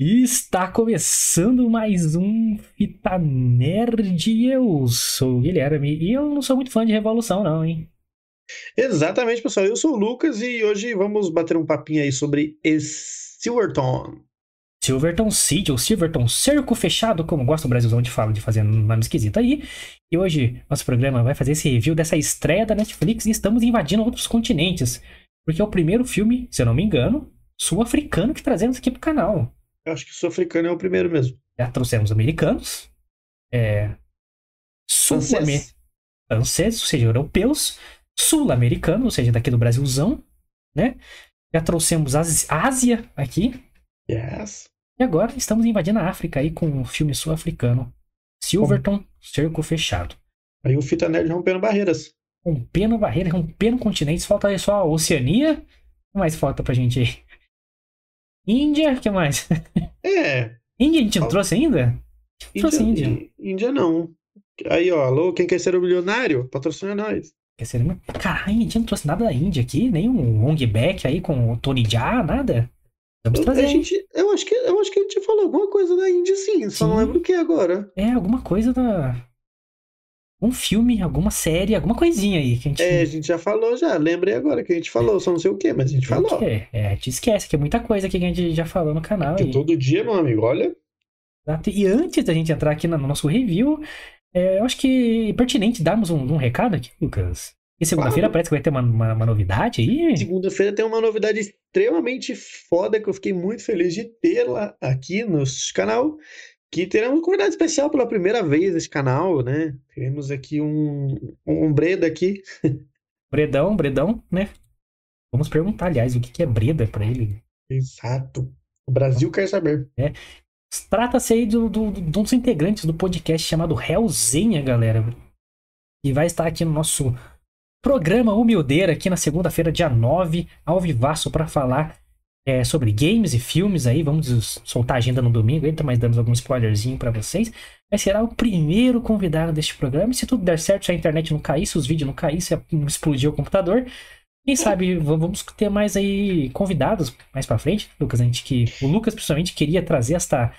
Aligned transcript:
E 0.00 0.22
está 0.22 0.70
começando 0.70 1.68
mais 1.68 2.14
um 2.14 2.56
Fita 2.76 3.18
Nerd. 3.18 4.46
Eu 4.46 4.86
sou 4.86 5.38
o 5.38 5.40
Guilherme 5.40 5.92
e 5.98 6.12
eu 6.12 6.32
não 6.32 6.40
sou 6.40 6.54
muito 6.54 6.70
fã 6.70 6.86
de 6.86 6.92
Revolução, 6.92 7.42
não, 7.42 7.64
hein? 7.64 7.90
Exatamente, 8.76 9.42
pessoal. 9.42 9.66
Eu 9.66 9.74
sou 9.74 9.94
o 9.94 9.98
Lucas 9.98 10.40
e 10.40 10.62
hoje 10.62 10.94
vamos 10.94 11.28
bater 11.30 11.56
um 11.56 11.66
papinho 11.66 12.00
aí 12.00 12.12
sobre 12.12 12.56
Silverton. 12.80 14.20
Silverton 14.84 15.32
City, 15.32 15.72
ou 15.72 15.78
Silverton 15.78 16.28
Cerco 16.28 16.76
Fechado, 16.76 17.26
como 17.26 17.44
gosta 17.44 17.66
o 17.66 17.70
Brasilzão 17.70 18.00
de 18.00 18.08
falar, 18.08 18.30
de 18.30 18.40
fazer 18.40 18.62
nome 18.62 19.00
esquisito 19.00 19.40
aí. 19.40 19.64
E 20.12 20.16
hoje 20.16 20.62
nosso 20.70 20.84
programa 20.84 21.24
vai 21.24 21.34
fazer 21.34 21.52
esse 21.52 21.68
review 21.68 21.96
dessa 21.96 22.16
estreia 22.16 22.64
da 22.64 22.76
Netflix 22.76 23.26
e 23.26 23.32
estamos 23.32 23.64
invadindo 23.64 24.04
outros 24.04 24.28
continentes. 24.28 25.02
Porque 25.44 25.60
é 25.60 25.64
o 25.64 25.68
primeiro 25.68 26.04
filme, 26.04 26.46
se 26.52 26.62
eu 26.62 26.66
não 26.66 26.74
me 26.74 26.84
engano, 26.84 27.32
sul-africano 27.60 28.32
que 28.32 28.44
trazemos 28.44 28.76
aqui 28.76 28.92
pro 28.92 29.00
canal. 29.00 29.57
Eu 29.88 29.94
acho 29.94 30.04
que 30.04 30.12
o 30.12 30.14
sul-africano 30.14 30.68
é 30.68 30.70
o 30.70 30.76
primeiro 30.76 31.10
mesmo. 31.10 31.38
Já 31.58 31.70
trouxemos 31.70 32.12
americanos, 32.12 32.90
é, 33.52 33.96
sul-americanos, 34.88 35.74
franceses, 36.30 36.82
ou 36.82 36.86
seja, 36.86 37.06
europeus, 37.06 37.78
sul-americanos, 38.18 39.04
ou 39.06 39.10
seja, 39.10 39.32
daqui 39.32 39.50
do 39.50 39.58
Brasilzão, 39.58 40.22
né? 40.76 40.96
Já 41.54 41.62
trouxemos 41.62 42.14
a 42.14 42.20
Ásia 42.20 43.10
aqui. 43.16 43.64
Yes. 44.10 44.68
E 45.00 45.02
agora 45.02 45.34
estamos 45.36 45.64
invadindo 45.64 45.98
a 45.98 46.08
África 46.08 46.40
aí 46.40 46.50
com 46.50 46.66
um 46.66 46.84
filme 46.84 47.14
sul-africano. 47.14 47.92
Silverton, 48.44 49.02
Cerco 49.20 49.62
Fechado. 49.62 50.14
Aí 50.64 50.76
o 50.76 50.82
Fita 50.82 51.08
Nerd 51.08 51.30
rompendo 51.30 51.60
barreiras. 51.60 52.12
Rompendo 52.44 52.98
barreiras, 52.98 53.32
rompendo 53.32 53.78
continentes. 53.78 54.26
Falta 54.26 54.48
aí 54.48 54.58
só 54.58 54.74
a 54.74 54.84
Oceania. 54.84 55.54
O 55.54 55.56
que 55.56 56.18
mais 56.18 56.34
falta 56.34 56.62
pra 56.62 56.74
gente 56.74 57.00
aí? 57.00 57.27
Índia, 58.48 58.94
o 58.94 59.00
que 59.00 59.10
mais? 59.10 59.46
É. 60.02 60.52
Índia 60.80 61.00
a 61.00 61.04
gente 61.04 61.20
não 61.20 61.28
trouxe 61.28 61.54
ainda? 61.54 61.94
Índia, 62.54 62.60
trouxe 62.60 62.82
Índia. 62.82 63.28
Índia 63.38 63.70
não. 63.70 64.10
Aí, 64.70 64.90
ó, 64.90 65.02
alô, 65.02 65.34
quem 65.34 65.46
quer 65.46 65.60
ser 65.60 65.76
o 65.76 65.80
milionário? 65.80 66.48
Patrocina 66.48 66.94
nós. 66.94 67.32
Quer 67.58 67.64
ser... 67.66 67.84
Caralho, 68.18 68.56
a 68.56 68.62
gente 68.62 68.78
não 68.78 68.86
trouxe 68.86 69.06
nada 69.06 69.24
da 69.26 69.32
Índia 69.32 69.62
aqui, 69.62 69.90
nem 69.90 70.08
um 70.08 70.44
Wong 70.44 70.66
Back 70.66 71.06
aí 71.06 71.20
com 71.20 71.52
o 71.52 71.56
Tony 71.58 71.84
Jaa, 71.86 72.22
nada. 72.22 72.70
Vamos 73.26 73.40
trazer. 73.40 73.64
A 73.64 73.66
gente, 73.66 74.06
eu, 74.14 74.30
acho 74.30 74.46
que, 74.46 74.54
eu 74.54 74.80
acho 74.80 74.90
que 74.90 75.00
a 75.00 75.02
gente 75.02 75.20
falou 75.20 75.42
alguma 75.42 75.68
coisa 75.68 75.94
da 75.96 76.08
Índia 76.08 76.34
sim, 76.36 76.70
só 76.70 76.86
Sim. 76.86 76.90
não 76.90 76.98
lembro 76.98 77.18
o 77.18 77.22
que 77.22 77.34
agora. 77.34 77.92
É, 77.96 78.12
alguma 78.12 78.40
coisa 78.40 78.72
da. 78.72 79.14
Um 80.40 80.52
filme, 80.52 81.02
alguma 81.02 81.30
série, 81.30 81.74
alguma 81.74 81.96
coisinha 81.96 82.38
aí 82.38 82.56
que 82.56 82.68
a 82.68 82.70
gente. 82.70 82.82
É, 82.82 83.00
a 83.00 83.04
gente 83.04 83.26
já 83.26 83.38
falou 83.38 83.76
já, 83.76 83.96
lembrei 83.96 84.34
agora 84.34 84.62
que 84.62 84.72
a 84.72 84.76
gente 84.76 84.90
falou, 84.90 85.18
só 85.18 85.32
não 85.32 85.38
sei 85.38 85.50
o 85.50 85.56
que, 85.56 85.72
mas 85.72 85.90
a 85.90 85.94
gente 85.94 86.06
falou. 86.06 86.40
É, 86.42 86.68
é, 86.72 86.96
te 86.96 87.10
esquece 87.10 87.48
que 87.48 87.56
é 87.56 87.58
muita 87.58 87.80
coisa 87.80 88.06
aqui 88.06 88.18
que 88.18 88.24
a 88.24 88.28
gente 88.28 88.54
já 88.54 88.64
falou 88.64 88.94
no 88.94 89.02
canal. 89.02 89.30
Porque 89.30 89.44
aí. 89.44 89.50
todo 89.50 89.76
dia, 89.76 90.04
meu 90.04 90.14
amigo, 90.14 90.42
olha. 90.42 90.74
E 91.66 91.86
antes 91.86 92.24
da 92.24 92.34
gente 92.34 92.52
entrar 92.52 92.70
aqui 92.70 92.86
no 92.86 92.98
nosso 92.98 93.26
review, 93.26 93.80
é, 94.32 94.58
eu 94.58 94.64
acho 94.64 94.76
que 94.76 95.30
é 95.30 95.32
pertinente 95.32 95.82
darmos 95.82 96.10
um, 96.10 96.18
um 96.18 96.36
recado 96.36 96.76
aqui, 96.76 96.90
Lucas. 97.00 97.56
E 97.80 97.86
segunda-feira 97.86 98.28
Claro. 98.28 98.32
parece 98.32 98.50
que 98.50 98.54
vai 98.54 98.62
ter 98.62 98.70
uma, 98.70 98.80
uma, 98.80 99.14
uma 99.14 99.26
novidade 99.26 99.80
aí. 99.80 100.16
Segunda-feira 100.16 100.74
tem 100.74 100.84
uma 100.84 101.00
novidade 101.00 101.38
extremamente 101.38 102.34
foda 102.68 103.00
que 103.00 103.08
eu 103.08 103.14
fiquei 103.14 103.32
muito 103.32 103.64
feliz 103.64 103.94
de 103.94 104.04
tê-la 104.04 104.76
aqui 104.80 105.22
no 105.24 105.44
canal. 105.74 106.16
Que 106.70 106.86
teremos 106.86 107.18
um 107.18 107.22
convidado 107.22 107.48
especial 107.50 107.90
pela 107.90 108.06
primeira 108.06 108.42
vez 108.42 108.74
nesse 108.74 108.88
canal, 108.88 109.42
né? 109.42 109.76
Teremos 109.94 110.30
aqui 110.30 110.60
um, 110.60 111.16
um 111.46 111.72
Breda 111.72 112.06
aqui. 112.06 112.42
Bredão, 113.32 113.74
Bredão, 113.76 114.22
né? 114.30 114.50
Vamos 115.32 115.48
perguntar, 115.48 115.86
aliás, 115.86 116.14
o 116.16 116.20
que 116.20 116.30
que 116.32 116.42
é 116.42 116.46
Breda 116.46 116.86
pra 116.86 117.04
ele. 117.04 117.42
Exato. 117.70 118.52
O 118.88 118.92
Brasil 118.92 119.30
quer 119.30 119.46
saber. 119.46 119.88
Trata-se 120.90 121.32
aí 121.34 121.46
do, 121.46 121.68
do, 121.68 121.90
do- 121.90 122.00
de 122.00 122.18
um 122.18 122.22
dos 122.22 122.32
integrantes 122.32 122.84
do 122.84 122.94
podcast 122.94 123.46
chamado 123.46 123.78
Hellzenha, 123.80 124.62
galera. 124.62 125.04
E 126.04 126.12
vai 126.12 126.26
estar 126.26 126.46
aqui 126.46 126.64
no 126.64 126.72
nosso 126.72 127.14
programa 127.82 128.34
Humildeira, 128.34 128.92
aqui 128.92 129.10
na 129.10 129.16
segunda-feira, 129.16 129.72
dia 129.72 129.88
9, 129.88 130.48
ao 130.64 130.80
vivaço, 130.80 131.30
para 131.30 131.46
falar 131.46 131.97
é, 132.48 132.64
sobre 132.64 132.90
games 132.90 133.34
e 133.34 133.38
filmes 133.38 133.86
aí. 133.86 134.02
Vamos 134.02 134.58
soltar 134.64 134.96
a 134.96 134.98
agenda 134.98 135.20
no 135.20 135.28
domingo, 135.28 135.66
entra 135.66 135.84
mais 135.84 135.98
damos 135.98 136.16
algum 136.16 136.32
spoilerzinho 136.32 136.96
para 136.96 137.10
vocês. 137.10 137.52
Mas 137.92 138.00
será 138.00 138.22
o 138.22 138.28
primeiro 138.28 139.02
convidado 139.02 139.52
deste 139.52 139.74
programa. 139.74 140.12
E 140.12 140.14
se 140.14 140.26
tudo 140.26 140.42
der 140.42 140.58
certo, 140.58 140.86
se 140.86 140.92
a 140.92 140.94
internet 140.94 141.30
não 141.30 141.40
cair, 141.40 141.66
se 141.66 141.76
os 141.76 141.86
vídeos 141.86 142.06
não 142.06 142.14
cair, 142.14 142.40
se 142.40 142.58
explodir 142.86 143.28
o 143.28 143.34
computador. 143.34 143.86
Quem 144.46 144.56
sabe 144.56 144.96
vamos 144.96 145.42
ter 145.42 145.68
mais 145.68 145.94
aí 145.94 146.48
convidados 146.50 147.14
mais 147.34 147.44
pra 147.44 147.58
frente, 147.58 147.90
Lucas. 148.00 148.18
A 148.18 148.24
gente 148.24 148.42
que. 148.42 148.64
O 148.80 148.86
Lucas, 148.86 149.14
principalmente, 149.14 149.52
queria 149.52 149.82
trazer 149.82 150.14
esta. 150.14 150.50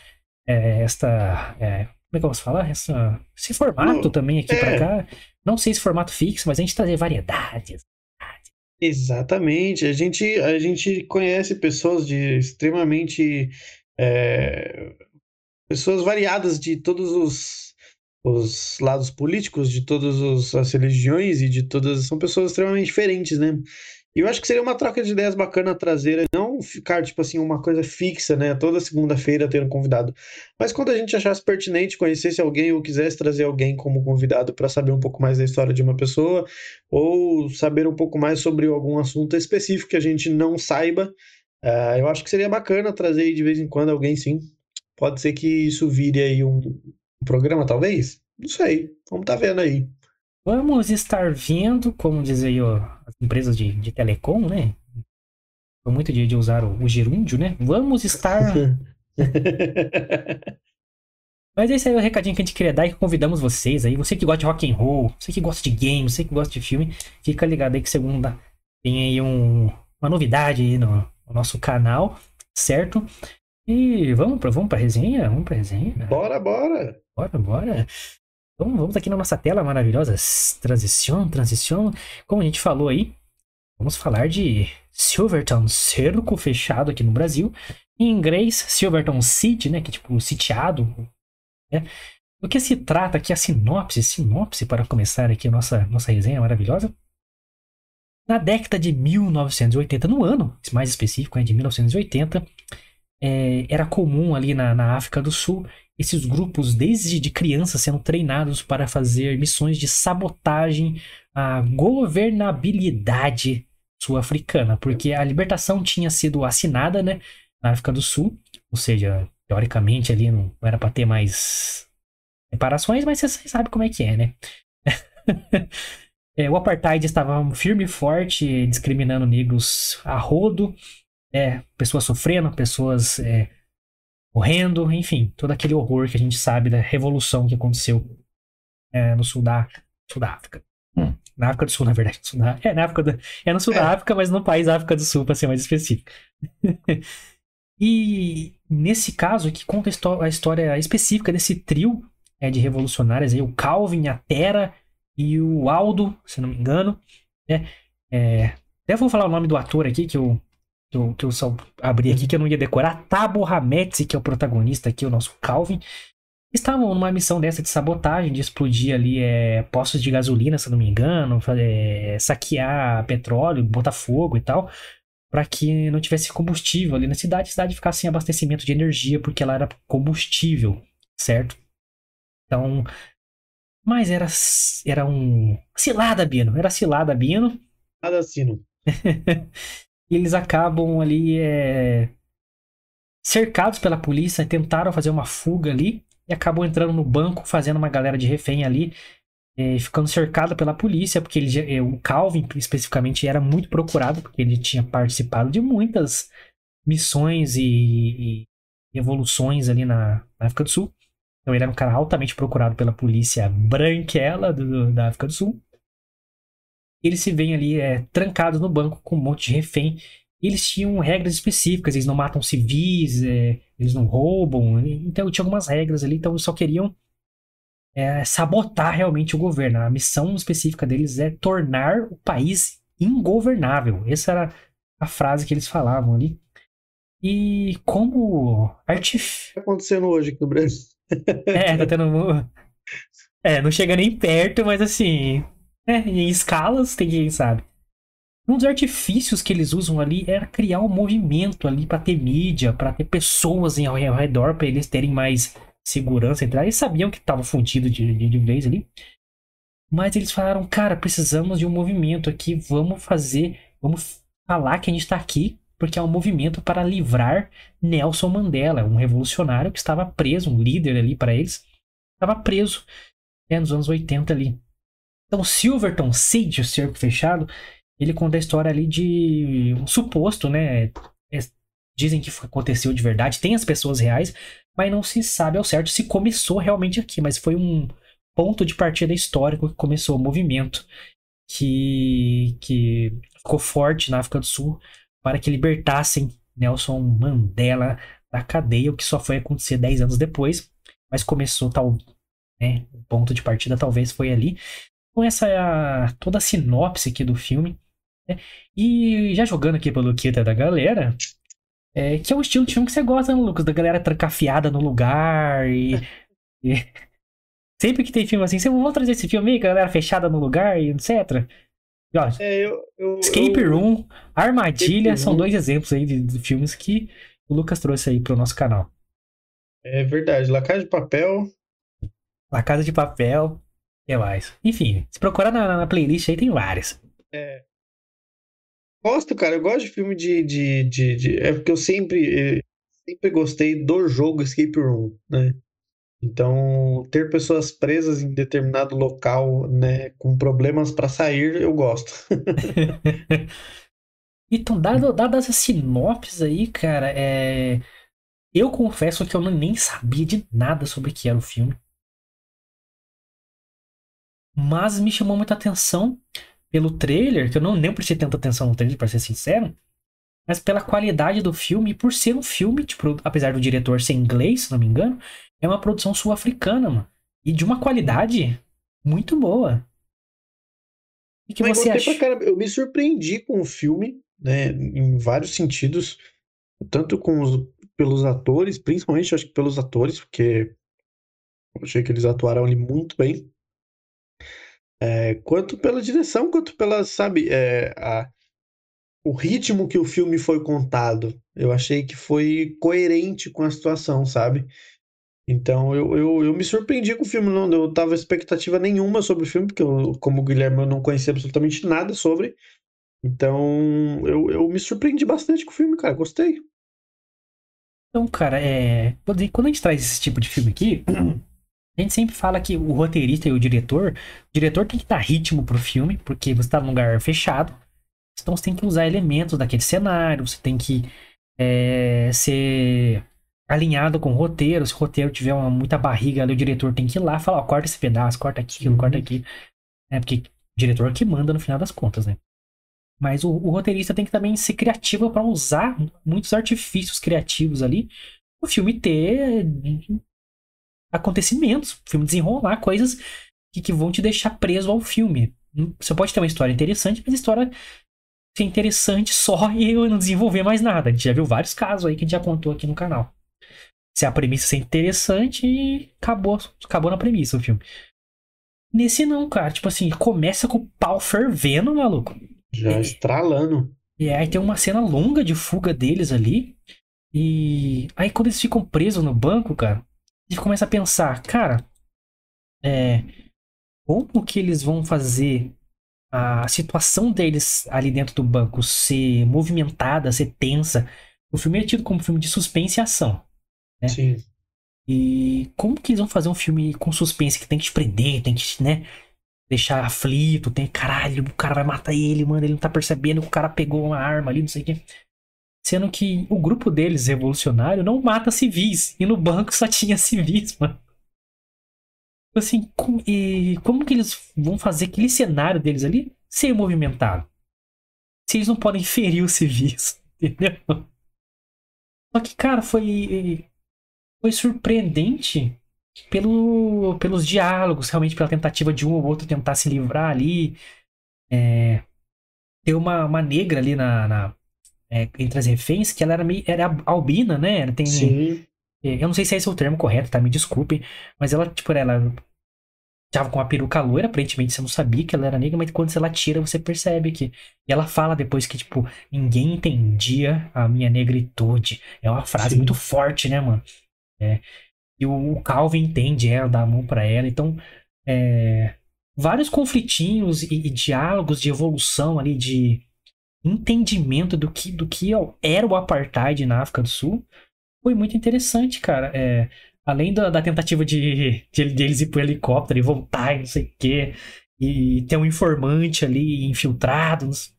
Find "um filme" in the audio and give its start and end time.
372.35-372.83, 496.49-496.93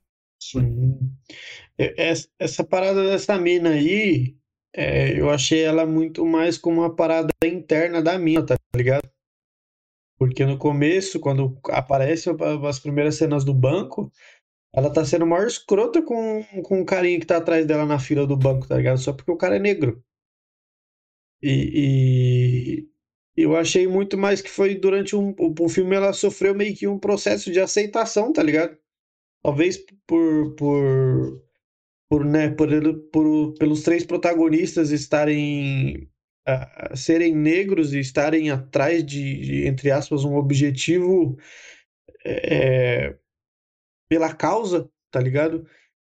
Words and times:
Essa, 1.78 2.28
essa 2.38 2.64
parada 2.64 3.02
dessa 3.08 3.38
mina 3.38 3.70
aí, 3.70 4.36
é, 4.74 5.18
eu 5.18 5.30
achei 5.30 5.62
ela 5.62 5.86
muito 5.86 6.24
mais 6.26 6.58
como 6.58 6.80
uma 6.82 6.94
parada 6.94 7.30
interna 7.44 8.02
da 8.02 8.18
mina, 8.18 8.44
tá 8.44 8.56
ligado? 8.76 9.08
Porque 10.18 10.44
no 10.44 10.58
começo, 10.58 11.18
quando 11.18 11.58
aparecem 11.70 12.34
as 12.68 12.78
primeiras 12.78 13.14
cenas 13.16 13.42
do 13.44 13.54
banco, 13.54 14.12
ela 14.72 14.92
tá 14.92 15.04
sendo 15.04 15.26
maior 15.26 15.46
escrota 15.46 16.02
com, 16.02 16.42
com 16.64 16.80
o 16.80 16.84
carinha 16.86 17.20
que 17.20 17.26
tá 17.26 17.36
atrás 17.38 17.66
dela 17.66 17.86
na 17.86 17.98
fila 17.98 18.26
do 18.26 18.36
banco, 18.36 18.66
tá 18.68 18.76
ligado? 18.76 18.98
Só 18.98 19.12
porque 19.12 19.30
o 19.30 19.36
cara 19.36 19.56
é 19.56 19.58
negro. 19.58 20.02
E, 21.42 22.86
e 23.36 23.42
eu 23.42 23.56
achei 23.56 23.86
muito 23.88 24.18
mais 24.18 24.42
que 24.42 24.50
foi 24.50 24.74
durante 24.74 25.16
um, 25.16 25.34
o, 25.38 25.68
filme 25.68 25.96
ela 25.96 26.12
sofreu 26.12 26.54
meio 26.54 26.76
que 26.76 26.86
um 26.86 26.98
processo 26.98 27.50
de 27.50 27.60
aceitação, 27.60 28.32
tá 28.32 28.42
ligado? 28.42 28.76
Talvez 29.42 29.78
por, 30.06 30.54
por, 30.56 31.42
por, 32.08 32.24
né, 32.24 32.50
por, 32.50 32.68
por- 33.12 33.54
pelos 33.58 33.82
três 33.82 34.04
protagonistas 34.06 34.90
estarem 34.92 36.10
ah, 36.46 36.96
serem 36.96 37.34
negros 37.36 37.94
e 37.94 38.00
estarem 38.00 38.50
atrás 38.50 39.04
de, 39.04 39.40
de, 39.40 39.66
entre 39.66 39.90
aspas, 39.90 40.24
um 40.24 40.36
objetivo 40.36 41.36
é, 42.24 43.16
pela 44.10 44.34
causa, 44.34 44.90
tá 45.12 45.20
ligado? 45.20 45.66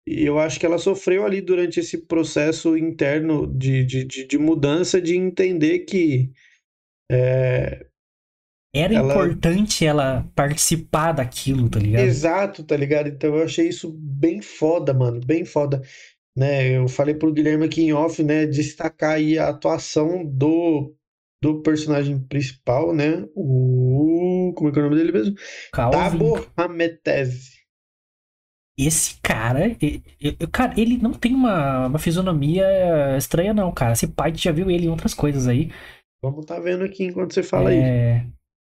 E 0.07 0.25
eu 0.25 0.39
acho 0.39 0.59
que 0.59 0.65
ela 0.65 0.79
sofreu 0.79 1.25
ali 1.25 1.41
durante 1.41 1.79
esse 1.81 1.99
processo 2.07 2.77
interno 2.77 3.47
de, 3.47 3.85
de, 3.85 4.05
de, 4.05 4.25
de 4.27 4.37
mudança, 4.39 5.01
de 5.01 5.15
entender 5.15 5.79
que 5.79 6.31
é, 7.11 7.85
Era 8.73 8.93
Ela- 8.93 9.13
importante 9.13 9.85
ela 9.85 10.29
participar 10.35 11.11
daquilo, 11.13 11.69
tá 11.69 11.79
ligado? 11.79 12.03
Exato, 12.03 12.63
tá 12.63 12.77
ligado? 12.77 13.09
Então 13.09 13.35
eu 13.35 13.43
achei 13.43 13.67
isso 13.67 13.91
bem 13.91 14.41
foda, 14.41 14.93
mano, 14.93 15.19
bem 15.25 15.43
foda, 15.43 15.81
né? 16.37 16.77
Eu 16.77 16.87
falei 16.87 17.15
pro 17.15 17.33
Guilherme 17.33 17.65
aqui 17.65 17.81
em 17.83 17.93
off, 17.93 18.23
né, 18.23 18.45
destacar 18.45 19.13
aí 19.15 19.37
a 19.39 19.49
atuação 19.49 20.25
do 20.25 20.95
do 21.41 21.61
personagem 21.61 22.19
principal, 22.27 22.93
né? 22.95 23.25
O 23.35 24.53
como 24.57 24.69
é 24.69 24.73
que 24.73 24.79
é 24.79 24.81
o 24.81 24.85
nome 24.85 24.97
dele 24.97 25.11
mesmo? 25.13 25.35
Calvin. 25.73 25.97
Tabo 25.97 26.47
Hametese. 26.57 27.58
Esse 28.79 29.19
cara, 29.21 29.67
e- 29.81 30.01
e- 30.21 30.47
cara, 30.47 30.79
ele 30.79 30.97
não 30.97 31.13
tem 31.13 31.35
uma, 31.35 31.87
uma 31.87 31.99
fisionomia 31.99 32.65
estranha, 33.17 33.53
não, 33.53 33.71
cara. 33.73 33.91
Esse 33.93 34.07
pai 34.07 34.33
já 34.33 34.51
viu 34.51 34.71
ele 34.71 34.85
em 34.85 34.89
outras 34.89 35.13
coisas 35.13 35.47
aí. 35.47 35.69
Vamos 36.23 36.45
tá 36.45 36.59
vendo 36.59 36.83
aqui 36.85 37.03
enquanto 37.03 37.33
você 37.33 37.43
fala 37.43 37.69
aí. 37.71 37.77
É, 37.77 38.25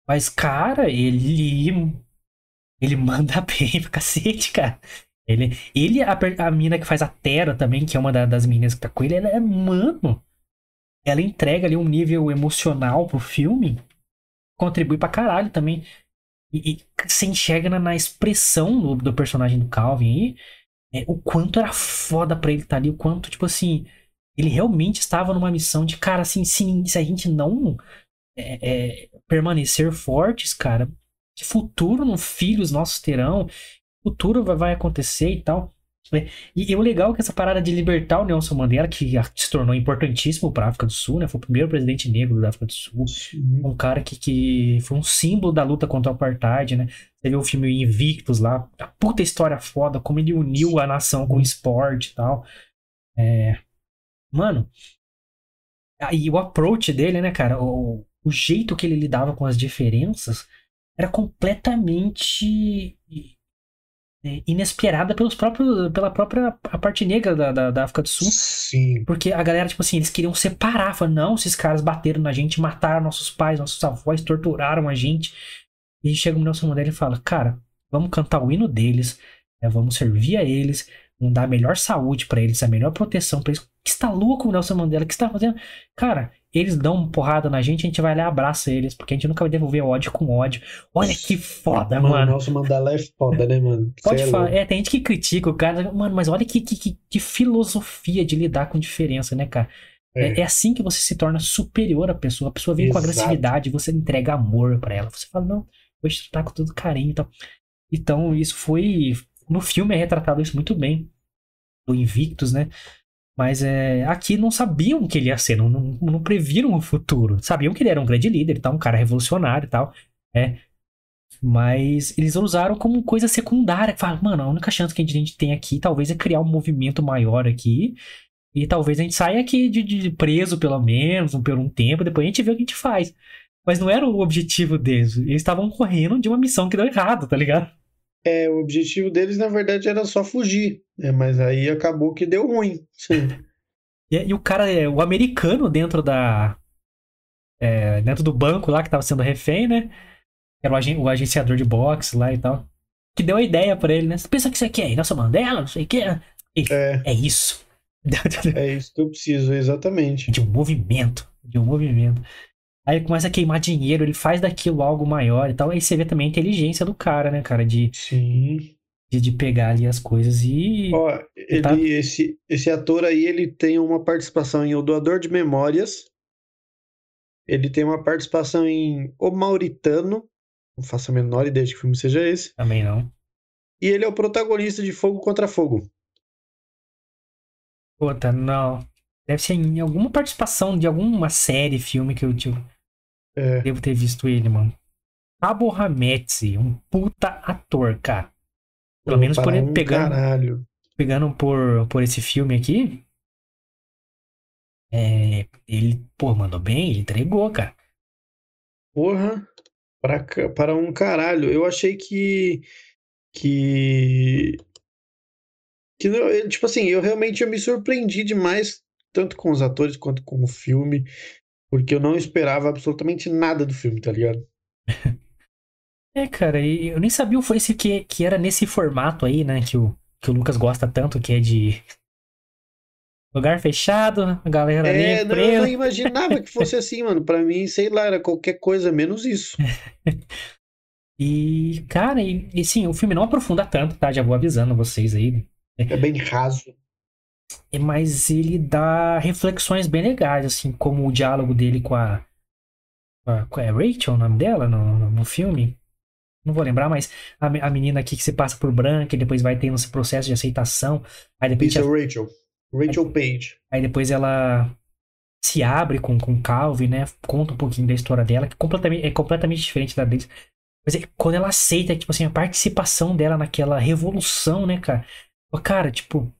Mas, 0.07 0.27
cara, 0.29 0.89
ele. 0.89 1.93
Ele 2.81 2.95
manda 2.95 3.41
bem 3.45 3.79
pra 3.81 3.91
cacete, 3.91 4.51
cara. 4.51 4.79
Ele, 5.27 5.51
ele 5.75 6.01
a, 6.01 6.17
a 6.47 6.51
mina 6.51 6.79
que 6.79 6.85
faz 6.85 7.01
a 7.01 7.07
Terra 7.07 7.55
também, 7.55 7.85
que 7.85 7.95
é 7.95 7.99
uma 7.99 8.11
da- 8.11 8.25
das 8.25 8.45
meninas 8.45 8.73
que 8.73 8.81
tá 8.81 8.89
com 8.89 9.03
ele, 9.03 9.15
ela 9.15 9.29
é, 9.29 9.39
mano. 9.39 10.21
Ela 11.05 11.21
entrega 11.21 11.67
ali 11.67 11.77
um 11.77 11.83
nível 11.87 12.31
emocional 12.31 13.07
pro 13.07 13.19
filme. 13.19 13.79
Contribui 14.59 14.97
pra 14.97 15.09
caralho 15.09 15.49
também. 15.49 15.83
E, 16.53 16.73
e 16.73 17.07
você 17.07 17.25
enxerga 17.25 17.69
na, 17.69 17.79
na 17.79 17.95
expressão 17.95 18.79
do, 18.79 18.95
do 18.95 19.13
personagem 19.13 19.59
do 19.59 19.67
Calvin 19.67 20.05
aí 20.05 20.35
é, 20.93 21.05
o 21.07 21.17
quanto 21.17 21.59
era 21.59 21.71
foda 21.73 22.35
pra 22.35 22.51
ele 22.51 22.63
estar 22.63 22.77
ali, 22.77 22.89
o 22.89 22.97
quanto, 22.97 23.29
tipo 23.29 23.45
assim, 23.45 23.85
ele 24.37 24.49
realmente 24.49 24.99
estava 24.99 25.33
numa 25.33 25.51
missão 25.51 25.85
de, 25.85 25.97
cara, 25.97 26.21
assim, 26.21 26.43
se, 26.43 26.65
se 26.85 26.97
a 26.97 27.03
gente 27.03 27.29
não 27.29 27.77
é, 28.37 29.05
é, 29.05 29.09
permanecer 29.27 29.91
fortes, 29.91 30.53
cara, 30.53 30.89
que 31.35 31.45
futuro 31.45 32.05
no 32.05 32.17
filhos 32.17 32.71
nossos 32.71 32.99
terão, 33.01 33.47
futuro 34.03 34.43
vai, 34.43 34.55
vai 34.55 34.73
acontecer 34.73 35.31
e 35.31 35.41
tal. 35.41 35.73
Né? 36.11 36.27
E, 36.55 36.71
e 36.71 36.75
o 36.75 36.81
legal 36.81 37.11
é 37.11 37.15
que 37.15 37.21
essa 37.21 37.31
parada 37.31 37.61
de 37.61 37.73
libertar 37.73 38.19
o 38.19 38.25
Nelson 38.25 38.55
Mandela, 38.55 38.87
que 38.87 39.13
se 39.35 39.49
tornou 39.49 39.73
importantíssimo 39.73 40.51
para 40.51 40.65
a 40.65 40.69
África 40.69 40.85
do 40.85 40.91
Sul, 40.91 41.19
né? 41.19 41.27
Foi 41.27 41.37
o 41.37 41.41
primeiro 41.41 41.69
presidente 41.69 42.09
negro 42.09 42.41
da 42.41 42.49
África 42.49 42.65
do 42.65 42.73
Sul, 42.73 43.07
Sim. 43.07 43.61
um 43.63 43.75
cara 43.75 44.01
que, 44.01 44.17
que 44.17 44.79
foi 44.81 44.97
um 44.97 45.03
símbolo 45.03 45.53
da 45.53 45.63
luta 45.63 45.87
contra 45.87 46.11
o 46.11 46.15
apartheid, 46.15 46.75
né? 46.75 46.87
Você 47.21 47.29
viu 47.29 47.39
o 47.39 47.43
filme 47.43 47.81
Invictus 47.81 48.39
lá, 48.39 48.69
a 48.79 48.87
puta 48.87 49.21
história 49.21 49.59
foda, 49.59 49.99
como 49.99 50.19
ele 50.19 50.33
uniu 50.33 50.79
a 50.79 50.87
nação 50.87 51.27
com 51.27 51.37
o 51.37 51.41
esporte 51.41 52.11
e 52.11 52.15
tal. 52.15 52.45
É... 53.17 53.57
Mano, 54.31 54.69
aí 56.01 56.29
o 56.29 56.37
approach 56.37 56.91
dele, 56.91 57.21
né, 57.21 57.31
cara, 57.31 57.61
o, 57.61 58.05
o 58.23 58.31
jeito 58.31 58.75
que 58.75 58.85
ele 58.85 58.95
lidava 58.95 59.35
com 59.35 59.45
as 59.45 59.57
diferenças 59.57 60.47
era 60.97 61.07
completamente 61.07 62.97
inesperada 64.23 65.15
pelos 65.15 65.33
próprios, 65.33 65.91
pela 65.91 66.11
própria 66.11 66.55
a 66.63 66.77
parte 66.77 67.03
negra 67.05 67.35
da, 67.35 67.51
da, 67.51 67.71
da 67.71 67.83
África 67.83 68.03
do 68.03 68.09
Sul. 68.09 68.29
Sim. 68.31 69.03
Porque 69.05 69.33
a 69.33 69.41
galera, 69.41 69.67
tipo 69.67 69.81
assim, 69.81 69.97
eles 69.97 70.09
queriam 70.09 70.33
separar. 70.33 70.95
Falaram, 70.95 71.15
não, 71.15 71.35
esses 71.35 71.55
caras 71.55 71.81
bateram 71.81 72.21
na 72.21 72.31
gente, 72.31 72.61
mataram 72.61 73.03
nossos 73.03 73.31
pais, 73.31 73.59
nossos 73.59 73.83
avós, 73.83 74.21
torturaram 74.21 74.87
a 74.87 74.93
gente. 74.93 75.33
E 76.03 76.13
chega 76.15 76.37
o 76.37 76.43
Nelson 76.43 76.67
Mandela 76.67 76.89
e 76.89 76.91
fala, 76.91 77.19
cara, 77.23 77.59
vamos 77.89 78.09
cantar 78.11 78.43
o 78.43 78.51
hino 78.51 78.67
deles, 78.67 79.19
né, 79.61 79.69
vamos 79.69 79.95
servir 79.95 80.37
a 80.37 80.43
eles, 80.43 80.89
vamos 81.19 81.33
dar 81.33 81.43
a 81.43 81.47
melhor 81.47 81.77
saúde 81.77 82.25
para 82.25 82.41
eles, 82.41 82.63
a 82.63 82.67
melhor 82.67 82.91
proteção 82.91 83.41
para 83.41 83.51
eles. 83.51 83.70
Que 83.83 83.89
está 83.89 84.11
louco 84.11 84.47
o 84.47 84.51
Nelson 84.51 84.75
Mandela? 84.75 85.05
que 85.05 85.13
está 85.13 85.29
fazendo? 85.29 85.55
Cara, 85.95 86.31
eles 86.53 86.77
dão 86.77 86.95
uma 86.95 87.09
porrada 87.09 87.49
na 87.49 87.61
gente, 87.61 87.85
a 87.85 87.87
gente 87.87 88.01
vai 88.01 88.13
lá 88.13 88.23
e 88.23 88.25
abraça 88.25 88.71
eles, 88.71 88.93
porque 88.93 89.13
a 89.13 89.17
gente 89.17 89.27
nunca 89.27 89.43
vai 89.43 89.49
devolver 89.49 89.83
ódio 89.83 90.11
com 90.11 90.29
ódio. 90.29 90.61
Olha 90.93 91.15
que 91.15 91.37
foda, 91.37 91.99
mano. 91.99 92.15
mano. 92.15 92.31
Nelson 92.31 92.51
Mandela 92.51 92.93
é 92.93 92.97
foda, 93.17 93.47
né, 93.47 93.59
mano? 93.59 93.93
Pode 94.03 94.21
é 94.21 94.27
falar. 94.27 94.53
É, 94.53 94.65
tem 94.65 94.77
gente 94.77 94.91
que 94.91 94.99
critica 94.99 95.49
o 95.49 95.55
cara, 95.55 95.91
mano, 95.91 96.13
mas 96.13 96.27
olha 96.27 96.45
que, 96.45 96.59
que, 96.59 96.75
que, 96.75 96.99
que 97.09 97.19
filosofia 97.19 98.25
de 98.25 98.35
lidar 98.35 98.67
com 98.67 98.77
diferença, 98.77 99.35
né, 99.35 99.45
cara? 99.45 99.69
É. 100.15 100.27
É, 100.27 100.39
é. 100.41 100.43
assim 100.43 100.73
que 100.73 100.83
você 100.83 100.99
se 100.99 101.15
torna 101.15 101.39
superior 101.39 102.11
à 102.11 102.13
pessoa. 102.13 102.49
A 102.49 102.53
pessoa 102.53 102.75
vem 102.75 102.87
Exato. 102.87 102.99
com 102.99 103.03
agressividade, 103.03 103.69
você 103.69 103.91
entrega 103.91 104.33
amor 104.33 104.79
para 104.79 104.93
ela. 104.93 105.09
Você 105.09 105.27
fala, 105.27 105.45
não, 105.45 105.67
vou 106.01 106.09
te 106.09 106.29
tratar 106.29 106.47
com 106.47 106.53
todo 106.53 106.73
carinho 106.73 107.11
e 107.11 107.13
tal. 107.13 107.29
Então, 107.91 108.35
isso 108.35 108.55
foi. 108.55 109.13
No 109.49 109.61
filme 109.61 109.95
é 109.95 109.97
retratado 109.97 110.41
isso 110.41 110.55
muito 110.55 110.75
bem. 110.75 111.09
Do 111.87 111.95
Invictus, 111.95 112.53
né? 112.53 112.69
Mas 113.37 113.63
é, 113.63 114.05
aqui 114.05 114.37
não 114.37 114.51
sabiam 114.51 115.07
que 115.07 115.17
ele 115.17 115.27
ia 115.27 115.37
ser, 115.37 115.55
não, 115.55 115.69
não, 115.69 115.97
não 116.01 116.23
previram 116.23 116.73
o 116.73 116.81
futuro. 116.81 117.41
Sabiam 117.41 117.73
que 117.73 117.81
ele 117.83 117.89
era 117.89 118.01
um 118.01 118.05
grande 118.05 118.29
líder, 118.29 118.59
tá? 118.59 118.69
um 118.69 118.77
cara 118.77 118.97
revolucionário 118.97 119.65
e 119.67 119.69
tal. 119.69 119.93
É. 120.35 120.57
Mas 121.41 122.17
eles 122.17 122.35
usaram 122.35 122.75
como 122.75 123.03
coisa 123.03 123.27
secundária. 123.27 123.95
Falaram, 123.97 124.23
mano, 124.23 124.43
a 124.43 124.49
única 124.49 124.69
chance 124.69 124.93
que 124.93 125.01
a 125.01 125.05
gente 125.07 125.37
tem 125.37 125.53
aqui 125.53 125.79
talvez 125.79 126.11
é 126.11 126.15
criar 126.15 126.41
um 126.41 126.45
movimento 126.45 127.01
maior 127.01 127.47
aqui. 127.47 127.95
E 128.53 128.67
talvez 128.67 128.99
a 128.99 129.03
gente 129.03 129.15
saia 129.15 129.39
aqui 129.39 129.69
de, 129.69 129.81
de 129.81 130.11
preso, 130.11 130.57
pelo 130.59 130.79
menos, 130.79 131.33
por 131.35 131.57
um 131.57 131.69
tempo, 131.69 132.03
depois 132.03 132.25
a 132.25 132.27
gente 132.27 132.43
vê 132.43 132.51
o 132.51 132.55
que 132.55 132.63
a 132.63 132.65
gente 132.65 132.75
faz. 132.75 133.15
Mas 133.65 133.79
não 133.79 133.89
era 133.89 134.07
o 134.07 134.19
objetivo 134.19 134.77
deles. 134.77 135.17
Eles 135.17 135.41
estavam 135.41 135.69
correndo 135.69 136.19
de 136.19 136.27
uma 136.27 136.37
missão 136.37 136.67
que 136.69 136.77
deu 136.77 136.85
errado, 136.85 137.27
tá 137.27 137.37
ligado? 137.37 137.71
É, 138.23 138.49
o 138.49 138.59
objetivo 138.59 139.09
deles, 139.09 139.37
na 139.37 139.47
verdade, 139.47 139.89
era 139.89 140.05
só 140.05 140.23
fugir. 140.23 140.83
Né? 140.97 141.11
Mas 141.11 141.39
aí 141.39 141.69
acabou 141.69 142.13
que 142.13 142.25
deu 142.25 142.47
ruim. 142.47 142.85
e, 144.11 144.17
e, 144.17 144.33
o 144.33 144.39
cara, 144.39 144.69
é, 144.69 144.87
o 144.87 145.01
americano 145.01 145.69
dentro 145.69 146.01
da. 146.01 146.57
É, 147.59 148.01
dentro 148.01 148.23
do 148.23 148.33
banco 148.33 148.71
lá 148.71 148.81
que 148.81 148.89
tava 148.89 149.03
sendo 149.03 149.21
refém, 149.21 149.67
né? 149.67 149.89
Era 150.63 150.73
o, 150.73 150.77
agen 150.77 150.97
o 150.97 151.07
agenciador 151.07 151.55
de 151.55 151.63
boxe 151.63 152.17
lá 152.17 152.33
e 152.33 152.37
tal. 152.37 152.67
Que 153.15 153.23
deu 153.23 153.37
a 153.37 153.41
ideia 153.41 153.75
para 153.75 153.93
ele, 153.93 154.07
né? 154.07 154.17
Você 154.17 154.27
pensa 154.27 154.49
que 154.49 154.55
isso 154.55 154.65
aqui 154.65 154.81
é 154.81 154.95
Nelson 154.95 155.15
Mandela, 155.15 155.61
não 155.61 155.67
sei 155.67 155.83
o 155.83 155.87
que. 155.87 156.01
É. 156.01 156.21
é 157.05 157.13
isso. 157.13 157.65
é 158.55 158.73
isso 158.75 158.93
que 158.93 159.01
eu 159.01 159.09
preciso, 159.09 159.53
exatamente. 159.53 160.31
De 160.31 160.41
um 160.41 160.45
movimento. 160.45 161.29
De 161.43 161.59
um 161.59 161.65
movimento. 161.65 162.21
Aí 162.85 162.97
ele 162.97 163.05
começa 163.05 163.27
a 163.27 163.31
queimar 163.31 163.59
dinheiro, 163.59 164.03
ele 164.03 164.13
faz 164.13 164.41
daquilo 164.41 164.81
algo 164.81 165.05
maior 165.05 165.49
e 165.49 165.53
tal. 165.53 165.69
Aí 165.69 165.79
você 165.79 165.95
vê 165.95 166.05
também 166.05 166.27
a 166.27 166.29
inteligência 166.29 166.85
do 166.85 166.95
cara, 166.95 167.29
né, 167.29 167.41
cara? 167.41 167.65
De, 167.65 167.91
Sim. 167.93 168.75
De, 169.11 169.21
de 169.21 169.31
pegar 169.31 169.69
ali 169.69 169.85
as 169.85 169.99
coisas 169.99 170.41
e. 170.43 170.91
Ó, 170.93 171.19
ele, 171.35 171.61
tá... 171.61 171.77
esse, 171.77 172.39
esse 172.49 172.71
ator 172.71 173.05
aí, 173.05 173.25
ele 173.25 173.47
tem 173.47 173.77
uma 173.77 174.03
participação 174.03 174.65
em 174.65 174.73
O 174.73 174.81
Doador 174.81 175.19
de 175.19 175.29
Memórias. 175.29 176.05
Ele 177.47 177.69
tem 177.69 177.83
uma 177.83 178.03
participação 178.03 178.67
em 178.67 179.13
O 179.19 179.29
Mauritano. 179.29 180.27
Não 180.77 180.83
faço 180.83 181.11
a 181.11 181.13
menor 181.13 181.45
ideia 181.45 181.65
de 181.65 181.73
que 181.73 181.81
filme 181.81 181.95
seja 181.95 182.27
esse. 182.27 182.55
Também 182.55 182.83
não. 182.83 183.11
E 183.81 183.87
ele 183.87 184.05
é 184.05 184.07
o 184.07 184.13
protagonista 184.13 184.81
de 184.81 184.91
Fogo 184.91 185.19
contra 185.19 185.47
Fogo. 185.47 185.83
Puta, 187.99 188.31
não. 188.31 188.79
Deve 189.27 189.41
ser 189.41 189.53
em 189.53 189.79
alguma 189.79 190.09
participação 190.09 190.77
de 190.77 190.87
alguma 190.87 191.29
série, 191.29 191.79
filme 191.79 192.15
que 192.15 192.25
eu 192.25 192.35
tipo, 192.35 192.57
é. 193.35 193.61
devo 193.61 193.81
ter 193.81 193.93
visto 193.93 194.27
ele, 194.27 194.49
mano. 194.49 194.73
Tabo 195.39 195.71
Hametzi, 195.71 196.57
um 196.57 196.73
puta 196.89 197.27
ator, 197.27 197.99
cara. 197.99 198.31
Pelo 199.03 199.17
menos 199.17 199.37
por 199.37 199.53
ele 199.53 199.71
pegando, 199.71 200.11
caralho. 200.11 200.67
pegando 200.95 201.33
por, 201.35 201.87
por 201.87 202.03
esse 202.03 202.21
filme 202.21 202.55
aqui. 202.55 203.03
É, 204.93 205.47
ele, 205.67 206.05
pô, 206.17 206.35
mandou 206.35 206.59
bem, 206.59 206.91
ele 206.91 206.99
entregou, 206.99 207.49
cara. 207.49 207.75
Porra, 208.93 209.47
para, 210.01 210.23
para 210.53 210.75
um 210.75 210.91
caralho. 210.91 211.49
Eu 211.51 211.65
achei 211.65 211.95
que. 211.95 212.61
Que 213.33 214.57
que, 216.01 216.47
tipo 216.47 216.65
assim, 216.65 216.87
eu 216.87 216.99
realmente 216.99 217.43
eu 217.43 217.49
me 217.49 217.59
surpreendi 217.59 218.23
demais, 218.23 218.83
tanto 219.13 219.35
com 219.35 219.51
os 219.51 219.61
atores 219.61 219.97
quanto 219.97 220.23
com 220.23 220.43
o 220.43 220.47
filme, 220.47 221.03
porque 221.69 221.95
eu 221.95 221.99
não 221.99 222.15
esperava 222.15 222.69
absolutamente 222.69 223.29
nada 223.29 223.65
do 223.65 223.73
filme, 223.73 224.01
tá 224.01 224.11
ligado? 224.11 224.45
É, 226.13 226.27
cara, 226.27 226.59
e 226.59 226.89
eu 226.89 226.99
nem 226.99 227.09
sabia 227.09 227.39
o 227.39 227.55
esse 227.55 227.73
que, 227.73 228.03
que 228.03 228.25
era 228.25 228.37
nesse 228.37 228.67
formato 228.67 229.25
aí, 229.25 229.45
né, 229.45 229.61
que 229.61 229.77
o, 229.77 229.95
que 230.21 230.29
o 230.29 230.33
Lucas 230.33 230.57
gosta 230.57 230.85
tanto, 230.85 231.21
que 231.21 231.31
é 231.31 231.39
de 231.39 231.81
lugar 233.33 233.59
fechado, 233.59 234.23
a 234.43 234.49
galera 234.49 234.87
é, 234.87 235.21
ali. 235.21 235.29
Não, 235.29 235.35
eu 235.37 235.61
não 235.61 235.67
imaginava 235.67 236.41
que 236.41 236.51
fosse 236.51 236.75
assim, 236.77 237.03
mano. 237.03 237.23
Pra 237.23 237.41
mim, 237.41 237.65
sei 237.67 237.89
lá, 237.89 238.05
era 238.05 238.19
qualquer 238.19 238.55
coisa 238.59 238.91
menos 238.91 239.25
isso. 239.25 239.55
e, 241.19 241.85
cara, 241.87 242.21
e, 242.21 242.49
e 242.53 242.65
sim, 242.65 242.87
o 242.87 242.93
filme 242.93 243.15
não 243.15 243.23
aprofunda 243.23 243.65
tanto, 243.65 243.95
tá? 243.95 244.11
Já 244.11 244.21
vou 244.21 244.35
avisando 244.35 244.75
vocês 244.75 245.15
aí. 245.15 245.45
É 245.77 245.97
bem 245.97 246.17
raso. 246.17 246.75
É, 247.71 247.79
mas 247.79 248.29
ele 248.29 248.57
dá 248.57 249.19
reflexões 249.19 249.87
bem 249.87 250.01
legais, 250.01 250.45
assim, 250.45 250.71
como 250.71 251.07
o 251.07 251.11
diálogo 251.11 251.53
dele 251.53 251.81
com 251.81 251.95
a. 251.95 252.25
Com 253.49 253.59
a 253.59 253.63
é 253.63 253.71
Rachel, 253.71 254.15
o 254.15 254.17
nome 254.17 254.37
dela, 254.37 254.67
no, 254.67 255.09
no 255.09 255.23
filme? 255.23 255.77
Não 256.43 256.53
vou 256.53 256.63
lembrar, 256.63 256.89
mas 256.89 257.11
a, 257.39 257.47
a 257.47 257.69
menina 257.69 257.99
aqui 257.99 258.17
que 258.17 258.23
se 258.23 258.33
passa 258.33 258.57
por 258.57 258.71
branca 258.71 259.15
e 259.15 259.19
depois 259.19 259.41
vai 259.41 259.57
tendo 259.57 259.75
esse 259.75 259.89
processo 259.89 260.27
de 260.27 260.33
aceitação. 260.33 261.03
Aí 261.39 261.49
depois 261.49 261.69
Isso 261.69 261.79
é 261.79 262.03
Rachel. 262.03 262.27
Rachel 262.73 263.05
aí, 263.05 263.13
Page. 263.13 263.55
Aí 263.71 263.81
depois 263.81 264.09
ela 264.09 264.75
se 265.43 265.61
abre 265.61 265.99
com, 265.99 266.17
com 266.17 266.41
Calvin, 266.41 266.87
né? 266.87 267.05
Conta 267.27 267.53
um 267.53 267.57
pouquinho 267.57 267.87
da 267.87 267.93
história 267.93 268.23
dela, 268.23 268.47
que 268.47 268.55
completamente, 268.55 269.05
é 269.05 269.11
completamente 269.11 269.61
diferente 269.61 269.95
da 269.95 270.03
deles. 270.05 270.27
Mas 270.85 270.95
é, 270.95 271.07
quando 271.15 271.35
ela 271.35 271.49
aceita, 271.49 271.95
tipo 271.95 272.11
assim, 272.11 272.25
a 272.25 272.29
participação 272.29 273.15
dela 273.15 273.37
naquela 273.37 273.77
revolução, 273.77 274.65
né, 274.65 274.79
cara? 274.79 275.05
Cara, 275.63 275.91
tipo, 275.91 276.33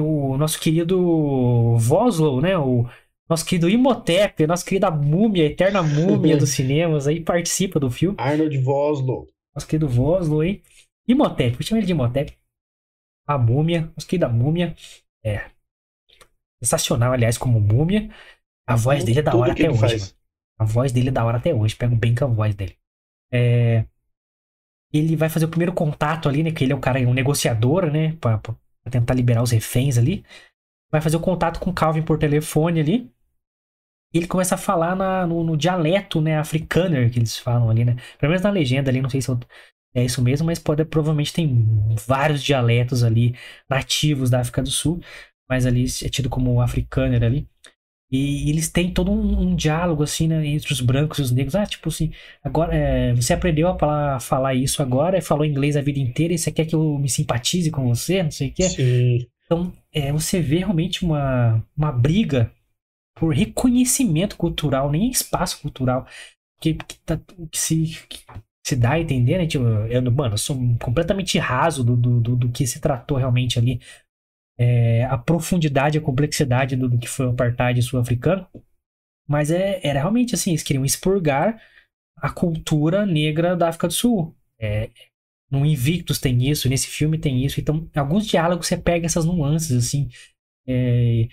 o 0.00 0.36
nosso 0.36 0.58
querido 0.60 1.76
Voslow, 1.76 2.40
né? 2.40 2.56
O 2.56 2.88
nosso 3.28 3.44
querido 3.44 3.68
Imhotep, 3.68 4.46
nossa 4.46 4.64
querida 4.64 4.90
múmia, 4.90 5.46
eterna 5.46 5.82
múmia 5.82 6.36
dos 6.36 6.50
cinemas, 6.54 7.06
aí 7.06 7.20
participa 7.20 7.78
do 7.78 7.90
filme. 7.90 8.16
Arnold 8.18 8.56
Voslow. 8.58 9.28
Nosso 9.54 9.66
querido 9.66 9.88
Voslow, 9.88 10.42
hein? 10.42 10.62
Imhotep, 11.06 11.56
vou 11.56 11.62
chamar 11.62 11.78
ele 11.78 11.86
de 11.86 11.92
Imhotep. 11.92 12.36
A 13.26 13.38
múmia, 13.38 13.92
nossa 13.96 14.08
querida 14.08 14.28
múmia. 14.28 14.74
É. 15.24 15.50
Sensacional, 16.62 17.12
aliás, 17.12 17.38
como 17.38 17.60
múmia. 17.60 18.10
A 18.66 18.76
voz 18.76 19.04
dele 19.04 19.20
é 19.20 19.22
da 19.22 19.34
hora 19.34 19.52
até 19.52 19.70
hoje. 19.70 20.14
A 20.58 20.64
voz 20.64 20.92
dele 20.92 21.08
é 21.08 21.12
da 21.12 21.24
hora 21.24 21.38
até 21.38 21.54
hoje. 21.54 21.76
Pego 21.76 21.96
bem 21.96 22.14
com 22.14 22.24
a 22.24 22.28
voz 22.28 22.54
dele. 22.54 22.76
É 23.32 23.84
ele 24.92 25.16
vai 25.16 25.28
fazer 25.28 25.46
o 25.46 25.48
primeiro 25.48 25.72
contato 25.72 26.28
ali, 26.28 26.42
né? 26.42 26.52
Que 26.52 26.64
ele 26.64 26.72
é 26.72 26.76
um 26.76 26.80
cara, 26.80 27.00
um 27.00 27.14
negociador, 27.14 27.90
né? 27.90 28.14
Pra, 28.20 28.38
pra 28.38 28.54
tentar 28.90 29.14
liberar 29.14 29.42
os 29.42 29.50
reféns 29.50 29.98
ali. 29.98 30.24
Vai 30.90 31.00
fazer 31.00 31.16
o 31.16 31.20
contato 31.20 31.60
com 31.60 31.72
Calvin 31.72 32.02
por 32.02 32.18
telefone 32.18 32.80
ali. 32.80 33.10
E 34.14 34.18
ele 34.18 34.26
começa 34.26 34.56
a 34.56 34.58
falar 34.58 34.94
na, 34.94 35.26
no, 35.26 35.42
no, 35.42 35.56
dialeto, 35.56 36.20
né? 36.20 36.36
Afrikaner 36.38 37.10
que 37.10 37.18
eles 37.18 37.38
falam 37.38 37.70
ali, 37.70 37.84
né? 37.84 37.96
Pelo 38.18 38.30
menos 38.30 38.42
na 38.42 38.50
legenda 38.50 38.90
ali, 38.90 39.00
não 39.00 39.08
sei 39.08 39.22
se 39.22 39.30
é 39.94 40.04
isso 40.04 40.22
mesmo, 40.22 40.46
mas 40.46 40.58
pode, 40.58 40.84
provavelmente 40.84 41.32
tem 41.32 41.96
vários 42.06 42.42
dialetos 42.42 43.04
ali 43.04 43.36
nativos 43.68 44.30
da 44.30 44.40
África 44.40 44.62
do 44.62 44.70
Sul. 44.70 45.00
Mas 45.48 45.66
ali 45.66 45.84
é 45.84 46.08
tido 46.08 46.28
como 46.30 46.60
Afrikaner 46.60 47.22
ali. 47.22 47.48
E 48.12 48.50
eles 48.50 48.68
têm 48.68 48.92
todo 48.92 49.10
um, 49.10 49.40
um, 49.40 49.56
diálogo, 49.56 50.02
assim, 50.02 50.28
né, 50.28 50.46
entre 50.46 50.70
os 50.70 50.82
brancos 50.82 51.18
e 51.18 51.22
os 51.22 51.30
negros. 51.30 51.54
Ah, 51.54 51.64
tipo 51.64 51.88
assim, 51.88 52.12
agora 52.44 52.74
é, 52.76 53.14
você 53.14 53.32
aprendeu 53.32 53.68
a 53.68 53.78
falar, 53.78 54.20
falar 54.20 54.54
isso 54.54 54.82
agora, 54.82 55.22
falou 55.22 55.46
inglês 55.46 55.78
a 55.78 55.80
vida 55.80 55.98
inteira, 55.98 56.34
e 56.34 56.38
você 56.38 56.52
quer 56.52 56.66
que 56.66 56.74
eu 56.74 56.98
me 56.98 57.08
simpatize 57.08 57.70
com 57.70 57.88
você, 57.88 58.22
não 58.22 58.30
sei 58.30 58.48
o 58.48 58.52
quê. 58.52 58.68
Sim. 58.68 59.26
Então, 59.46 59.72
é, 59.90 60.12
você 60.12 60.40
vê 60.42 60.58
realmente 60.58 61.06
uma, 61.06 61.64
uma 61.74 61.90
briga 61.90 62.52
por 63.14 63.34
reconhecimento 63.34 64.36
cultural, 64.36 64.90
nem 64.90 65.10
espaço 65.10 65.62
cultural, 65.62 66.06
que, 66.60 66.74
que, 66.74 66.98
tá, 67.06 67.18
que 67.50 67.58
se, 67.58 67.98
que 68.10 68.20
se 68.62 68.76
dá 68.76 68.92
a 68.92 69.00
entender, 69.00 69.38
né? 69.38 69.46
Tipo, 69.46 69.64
eu, 69.64 70.02
mano, 70.12 70.34
eu 70.34 70.38
sou 70.38 70.56
completamente 70.78 71.38
raso 71.38 71.82
do, 71.82 71.96
do, 71.96 72.20
do, 72.20 72.36
do 72.36 72.48
que 72.50 72.66
se 72.66 72.78
tratou 72.78 73.16
realmente 73.16 73.58
ali 73.58 73.80
é, 74.58 75.04
a 75.04 75.16
profundidade, 75.18 75.98
a 75.98 76.02
complexidade 76.02 76.76
do, 76.76 76.88
do 76.88 76.98
que 76.98 77.08
foi 77.08 77.26
o 77.26 77.30
apartheid 77.30 77.80
sul-africano. 77.82 78.46
Mas 79.28 79.50
é, 79.50 79.80
era 79.82 80.00
realmente 80.00 80.34
assim, 80.34 80.50
eles 80.50 80.62
queriam 80.62 80.84
expurgar 80.84 81.60
a 82.16 82.30
cultura 82.30 83.06
negra 83.06 83.56
da 83.56 83.68
África 83.68 83.88
do 83.88 83.94
Sul. 83.94 84.36
É, 84.58 84.90
no 85.50 85.66
Invictus 85.66 86.18
tem 86.18 86.48
isso, 86.48 86.68
nesse 86.68 86.86
filme 86.86 87.18
tem 87.18 87.44
isso. 87.44 87.60
Então, 87.60 87.88
em 87.94 87.98
alguns 87.98 88.26
diálogos 88.26 88.66
você 88.66 88.76
pega 88.76 89.06
essas 89.06 89.24
nuances, 89.24 89.72
assim. 89.72 90.08
É, 90.66 91.28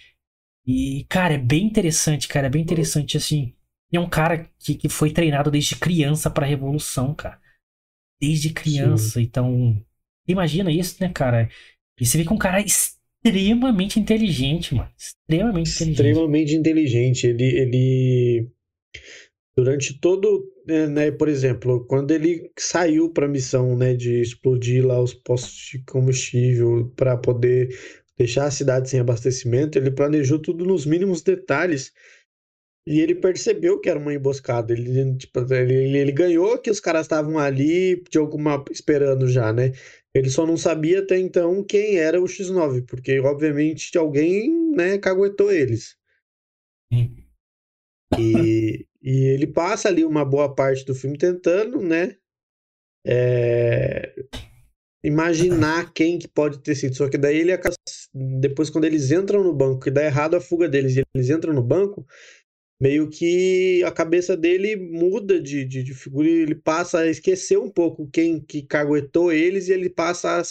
e, 0.66 1.06
cara, 1.10 1.36
é 1.36 1.38
bem 1.38 1.66
interessante, 1.66 2.28
cara. 2.28 2.48
É 2.48 2.50
bem 2.50 2.62
interessante, 2.62 3.18
assim. 3.18 3.56
E 3.92 3.98
é 3.98 4.00
um 4.00 4.10
cara 4.10 4.50
que, 4.60 4.76
que 4.76 4.90
foi 4.90 5.12
treinado 5.12 5.50
desde 5.50 5.76
criança 5.76 6.30
pra 6.30 6.46
Revolução, 6.46 7.14
cara. 7.16 7.40
Desde 8.22 8.52
criança. 8.52 9.20
Sim. 9.20 9.22
Então, 9.22 9.86
imagina 10.28 10.72
isso, 10.72 10.98
né, 11.02 11.10
cara? 11.10 11.50
E 12.00 12.06
você 12.06 12.18
vê 12.18 12.26
que 12.26 12.34
um 12.34 12.38
cara 12.38 12.62
extremamente 13.24 14.00
inteligente, 14.00 14.76
mano. 14.76 14.90
Extremamente 14.98 15.70
inteligente. 15.70 15.92
Extremamente 15.92 16.56
inteligente. 16.56 17.28
Ele, 17.28 17.44
ele 17.44 18.52
durante 19.56 20.00
todo, 20.00 20.50
né, 20.66 20.88
né, 20.88 21.12
por 21.12 21.28
exemplo, 21.28 21.86
quando 21.86 22.12
ele 22.12 22.50
saiu 22.58 23.12
para 23.12 23.26
a 23.26 23.30
missão, 23.30 23.78
né, 23.78 23.94
de 23.94 24.22
explodir 24.22 24.86
lá 24.86 25.02
os 25.02 25.14
postos 25.14 25.70
de 25.72 25.84
combustível 25.84 26.92
para 26.96 27.18
poder 27.18 27.70
deixar 28.18 28.46
a 28.46 28.52
cidade 28.52 28.90
sem 28.90 29.00
abastecimento, 29.00 29.78
ele 29.78 29.92
planejou 29.92 30.40
tudo 30.40 30.66
nos 30.66 30.86
mínimos 30.86 31.22
detalhes. 31.22 31.92
E 32.88 33.02
ele 33.02 33.14
percebeu 33.14 33.80
que 33.80 33.90
era 33.90 34.00
uma 34.00 34.14
emboscada. 34.14 34.74
Ele, 34.74 35.16
tipo, 35.16 35.40
ele, 35.54 35.98
ele 35.98 36.12
ganhou 36.12 36.58
que 36.58 36.72
os 36.72 36.80
caras 36.80 37.04
estavam 37.04 37.38
ali 37.38 38.02
de 38.10 38.18
alguma 38.18 38.64
esperando 38.72 39.28
já, 39.28 39.54
né? 39.54 39.74
Ele 40.14 40.30
só 40.30 40.46
não 40.46 40.58
sabia 40.58 41.00
até 41.00 41.18
então 41.18 41.64
quem 41.64 41.98
era 41.98 42.20
o 42.20 42.26
X9, 42.26 42.86
porque 42.88 43.20
obviamente 43.20 43.96
alguém, 43.98 44.52
né, 44.72 44.98
caguetou 44.98 45.52
eles. 45.52 45.96
E, 48.18 48.88
e 49.02 49.26
ele 49.26 49.48
passa 49.48 49.88
ali 49.88 50.04
uma 50.04 50.26
boa 50.26 50.54
parte 50.54 50.84
do 50.84 50.96
filme 50.96 51.18
tentando, 51.18 51.80
né? 51.80 52.16
É, 53.06 54.14
imaginar 55.04 55.94
quem 55.94 56.18
que 56.18 56.28
pode 56.28 56.60
ter 56.60 56.76
sido. 56.76 56.96
Só 56.96 57.08
que 57.08 57.18
daí 57.18 57.38
ele 57.38 57.52
depois 58.14 58.70
quando 58.70 58.86
eles 58.86 59.12
entram 59.12 59.44
no 59.44 59.54
banco, 59.54 59.82
que 59.82 59.92
dá 59.92 60.04
errado 60.04 60.36
a 60.36 60.42
fuga 60.42 60.68
deles, 60.68 60.98
e 60.98 61.04
eles 61.14 61.30
entram 61.30 61.54
no 61.54 61.64
banco, 61.64 62.06
meio 62.80 63.10
que 63.10 63.84
a 63.84 63.92
cabeça 63.92 64.38
dele 64.38 64.76
muda 64.76 65.40
de, 65.40 65.66
de, 65.66 65.84
de 65.84 65.94
figura, 65.94 66.28
ele 66.28 66.56
passa 66.56 67.00
a 67.00 67.08
esquecer 67.08 67.58
um 67.58 67.70
pouco 67.70 68.10
quem 68.10 68.40
que 68.40 68.62
caguetou 68.62 69.32
eles 69.32 69.68
e 69.68 69.74
ele 69.74 69.90
passa 69.90 70.42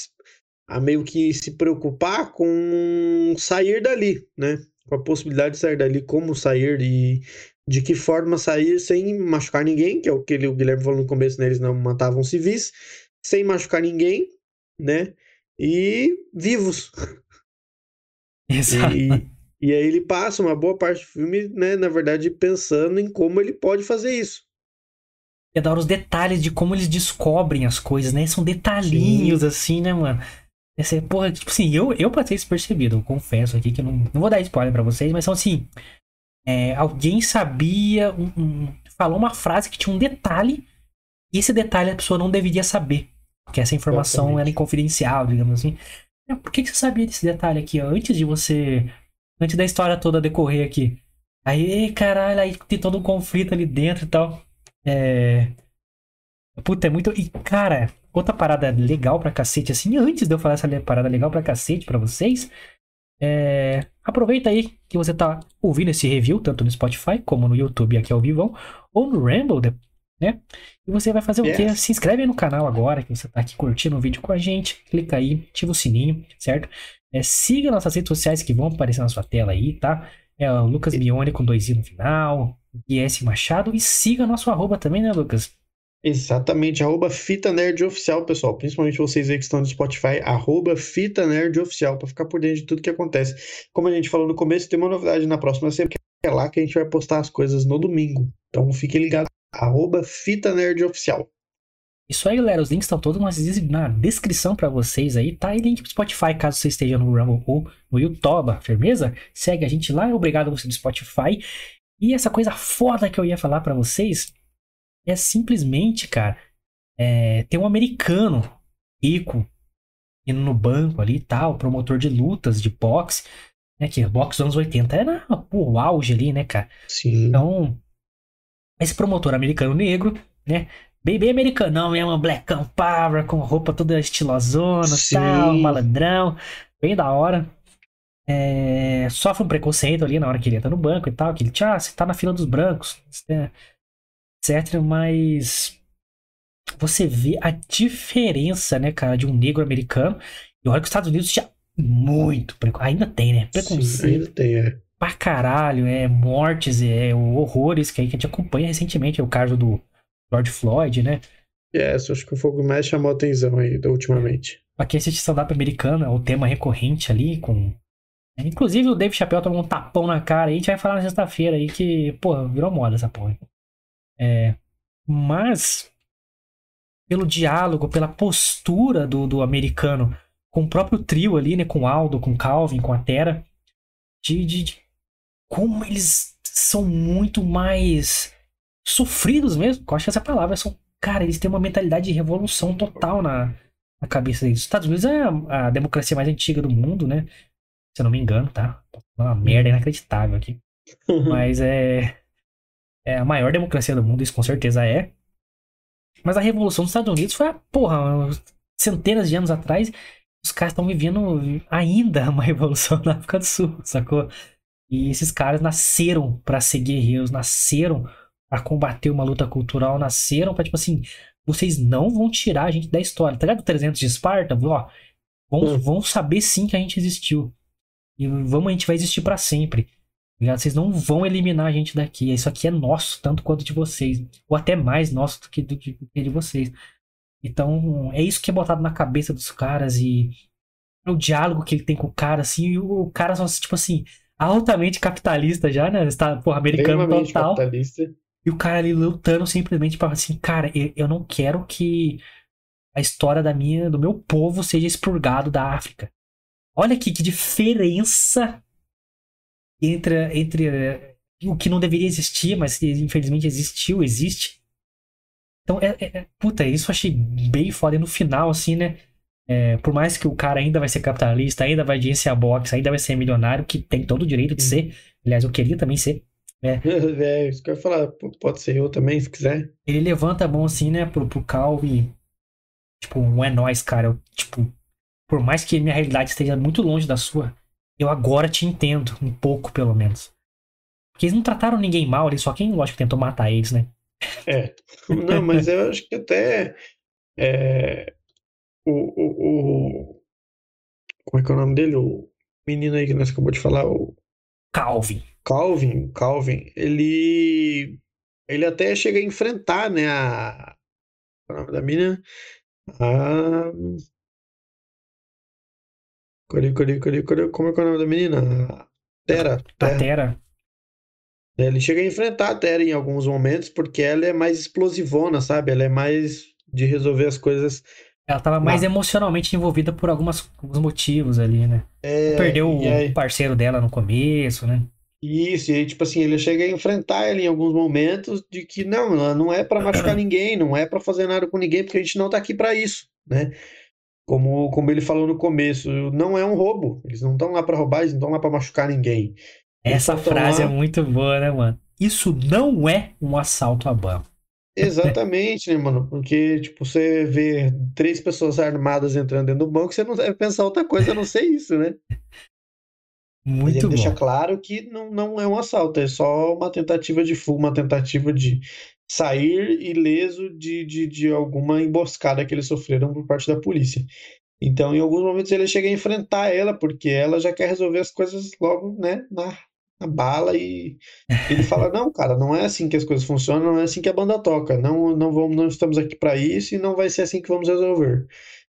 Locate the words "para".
91.98-92.06, 104.56-104.68, 113.60-113.74, 216.44-216.60, 218.48-218.62, 220.54-220.64, 229.20-229.36, 249.98-250.12, 386.16-386.36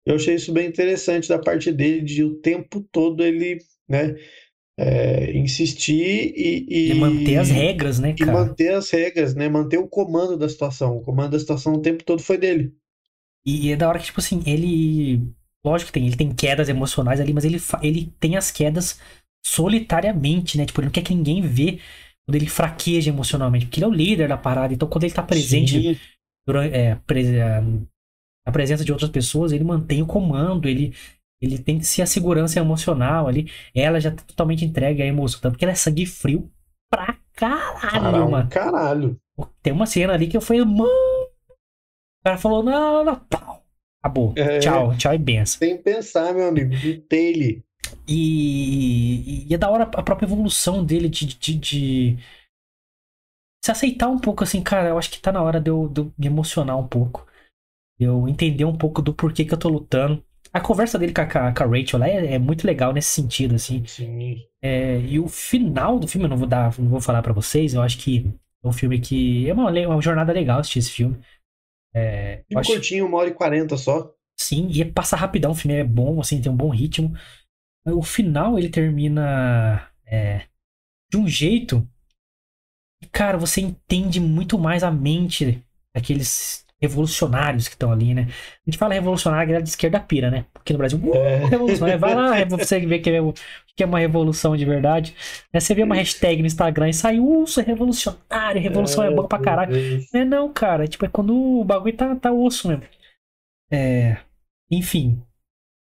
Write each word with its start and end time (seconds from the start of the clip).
Eu 0.05 0.15
achei 0.15 0.35
isso 0.35 0.51
bem 0.51 0.67
interessante 0.67 1.29
da 1.29 1.39
parte 1.39 1.71
dele, 1.71 2.01
de 2.01 2.23
o 2.23 2.35
tempo 2.35 2.81
todo 2.91 3.23
ele, 3.23 3.59
né, 3.88 4.15
é, 4.77 5.31
insistir 5.38 6.33
e, 6.35 6.65
e, 6.69 6.91
E 6.91 6.95
manter 6.95 7.38
as 7.38 7.49
regras, 7.51 7.99
né, 7.99 8.13
e 8.17 8.25
cara? 8.25 8.25
manter 8.25 8.73
as 8.73 8.89
regras, 8.89 9.35
né, 9.35 9.49
manter 9.49 9.77
o 9.79 9.88
comando 9.88 10.38
da 10.38 10.49
situação. 10.49 10.97
O 10.97 11.01
comando 11.03 11.31
da 11.31 11.39
situação 11.39 11.73
o 11.75 11.81
tempo 11.81 12.03
todo 12.03 12.21
foi 12.21 12.38
dele. 12.38 12.75
E 13.45 13.71
é 13.71 13.75
da 13.75 13.88
hora 13.88 13.99
que, 13.99 14.05
tipo 14.05 14.19
assim, 14.19 14.41
ele. 14.45 15.21
Lógico 15.63 15.88
que 15.88 15.93
tem, 15.93 16.05
ele 16.07 16.15
tem 16.15 16.33
quedas 16.33 16.69
emocionais 16.69 17.19
ali, 17.19 17.33
mas 17.33 17.43
ele, 17.45 17.57
ele 17.81 18.13
tem 18.19 18.38
as 18.38 18.51
quedas 18.51 18.99
solitariamente, 19.45 20.57
né? 20.57 20.65
Tipo, 20.65 20.79
ele 20.81 20.88
não 20.88 20.91
quer 20.91 21.01
que 21.03 21.13
ninguém 21.13 21.41
vê 21.41 21.79
quando 22.25 22.35
ele 22.35 22.47
fraqueja 22.47 23.09
emocionalmente, 23.09 23.65
porque 23.65 23.79
ele 23.79 23.85
é 23.85 23.88
o 23.88 23.91
líder 23.93 24.27
da 24.29 24.38
parada. 24.38 24.73
Então, 24.73 24.88
quando 24.88 25.03
ele 25.05 25.13
tá 25.13 25.23
presente 25.23 25.83
Sim, 25.83 25.99
durante 26.47 26.75
é, 26.75 26.95
pre- 27.07 27.39
a 28.45 28.51
presença 28.51 28.85
de 28.85 28.91
outras 28.91 29.09
pessoas, 29.09 29.51
ele 29.51 29.63
mantém 29.63 30.01
o 30.01 30.05
comando, 30.07 30.67
ele, 30.67 30.93
ele 31.45 31.58
tem 31.60 31.77
que 31.79 31.86
ser 31.86 32.01
a 32.01 32.05
segurança 32.08 32.60
emocional 32.60 33.27
ali. 33.27 33.49
Ela 33.73 33.99
já 33.99 34.12
tá 34.12 34.23
totalmente 34.23 34.65
entregue 34.65 35.01
à 35.01 35.05
emoção, 35.05 35.39
tanto 35.41 35.58
que 35.58 35.65
ela 35.65 35.71
é 35.71 35.75
sangue 35.75 36.05
frio 36.05 36.51
pra 36.89 37.17
caralho, 37.34 37.91
Caralho, 37.91 38.31
mano. 38.31 38.49
caralho. 38.49 39.19
Tem 39.62 39.73
uma 39.73 39.86
cena 39.86 40.13
ali 40.13 40.27
que 40.27 40.38
eu 40.38 40.41
falei, 40.41 40.63
mano. 40.63 40.86
O 40.86 42.23
cara 42.23 42.38
falou, 42.38 42.63
não, 42.63 43.03
não, 43.03 43.15
pau. 43.19 43.63
Acabou. 44.03 44.34
É. 44.36 44.60
Tchau, 44.60 44.95
tchau 44.97 45.13
e 45.13 45.17
benção. 45.17 45.60
Sem 45.60 45.81
pensar, 45.81 46.34
meu 46.34 46.47
amigo, 46.47 46.69
gritei 46.69 47.27
ele. 47.34 47.65
E, 48.08 49.47
e 49.49 49.53
é 49.53 49.58
da 49.58 49.69
hora 49.69 49.84
a 49.84 50.03
própria 50.03 50.25
evolução 50.25 50.84
dele 50.86 51.10
de, 51.10 51.25
de, 51.25 51.55
de 51.55 52.17
se 53.63 53.71
aceitar 53.71 54.08
um 54.08 54.19
pouco, 54.19 54.43
assim, 54.43 54.62
cara. 54.62 54.89
Eu 54.89 54.97
acho 54.97 55.10
que 55.10 55.19
tá 55.19 55.31
na 55.31 55.41
hora 55.41 55.60
de 55.60 55.69
eu, 55.69 55.88
de 55.89 56.01
eu 56.01 56.13
me 56.17 56.27
emocionar 56.27 56.77
um 56.77 56.88
pouco. 56.88 57.25
Eu 57.99 58.27
entender 58.27 58.65
um 58.65 58.77
pouco 58.77 59.01
do 59.01 59.13
porquê 59.13 59.43
que 59.45 59.53
eu 59.53 59.58
tô 59.60 59.69
lutando. 59.69 60.23
A 60.55 60.61
conversa 60.61 60.97
dele 60.97 61.13
com 61.13 61.21
a, 61.21 61.25
com 61.27 61.63
a- 61.63 61.67
Rachel 61.67 61.99
lá 61.99 62.07
é, 62.07 62.35
é 62.35 62.39
muito 62.39 62.65
legal 62.65 62.93
nesse 62.93 63.09
sentido, 63.09 63.55
assim. 63.55 63.83
Sim. 63.85 64.37
É, 64.61 64.99
e 65.01 65.19
o 65.19 65.27
final 65.27 65.99
do 65.99 66.07
filme, 66.07 66.25
eu 66.25 66.29
não 66.29 66.37
vou 66.37 66.47
dar, 66.47 66.73
não 66.79 66.89
vou 66.89 67.01
falar 67.01 67.21
pra 67.21 67.33
vocês, 67.33 67.73
eu 67.73 67.81
acho 67.81 67.97
que 67.97 68.25
é 68.63 68.67
um 68.67 68.71
filme 68.73 68.99
que. 68.99 69.47
É 69.49 69.53
uma, 69.53 69.69
uma 69.69 70.01
jornada 70.01 70.31
legal 70.33 70.59
assistir 70.59 70.79
esse 70.79 70.91
filme. 70.91 71.17
É, 71.93 72.43
Filme 72.47 72.61
acho- 72.61 72.71
curtinho, 72.73 73.05
uma 73.05 73.17
hora 73.17 73.29
e 73.29 73.33
quarenta 73.33 73.77
só. 73.77 74.13
Sim, 74.37 74.69
e 74.69 74.83
passa 74.85 75.15
rapidão, 75.15 75.51
o 75.51 75.55
filme 75.55 75.77
é 75.77 75.83
bom, 75.83 76.19
assim, 76.19 76.41
tem 76.41 76.51
um 76.51 76.55
bom 76.55 76.69
ritmo. 76.69 77.13
O 77.87 78.03
final 78.03 78.57
ele 78.57 78.69
termina 78.69 79.89
é, 80.05 80.43
de 81.11 81.17
um 81.17 81.27
jeito 81.27 81.87
cara, 83.11 83.37
você 83.37 83.61
entende 83.61 84.19
muito 84.19 84.57
mais 84.57 84.83
a 84.83 84.91
mente 84.91 85.63
daqueles 85.93 86.64
revolucionários 86.88 87.67
que 87.67 87.76
estão 87.76 87.91
ali, 87.91 88.13
né? 88.13 88.28
A 88.30 88.69
gente 88.69 88.78
fala 88.78 88.93
revolucionário, 88.93 89.43
a 89.43 89.45
galera 89.45 89.63
de 89.63 89.69
esquerda 89.69 90.00
pira, 90.00 90.30
né? 90.32 90.45
Porque 90.54 90.74
no 90.74 90.80
Brasil, 90.80 91.00
uh, 91.00 91.15
É. 91.15 91.45
revolucionário, 91.45 92.00
vai 92.00 92.15
lá, 92.15 92.38
é 92.39 92.45
você 92.45 92.80
ver 92.80 93.00
que 93.00 93.10
é, 93.10 93.19
que 93.76 93.84
é 93.84 93.86
uma 93.86 94.00
revolução 94.00 94.56
de 94.56 94.65
verdade. 94.65 95.15
Aí 95.54 95.60
você 95.62 95.74
vê 95.76 95.84
uma 95.84 95.95
hashtag 95.95 96.41
no 96.41 96.48
Instagram 96.48 96.89
e 96.89 96.93
sai, 96.93 97.19
uh, 97.19 97.45
sou 97.48 97.63
revolucionário, 97.63 98.62
revolução 98.62 99.04
é, 99.04 99.12
bom 99.13 99.28
pra 99.28 99.39
caralho. 99.39 99.76
Não 100.13 100.21
é 100.21 100.26
não, 100.26 100.54
cara. 100.54 100.88
Tipo, 100.88 101.06
é 101.06 101.10
quando 101.10 101.34
o 101.36 101.63
bagulho 101.63 101.95
tá, 101.95 102.15
tá 102.15 102.32
osso 102.32 102.67
mesmo. 102.67 102.84
É. 103.71 104.17
Enfim. 104.71 105.21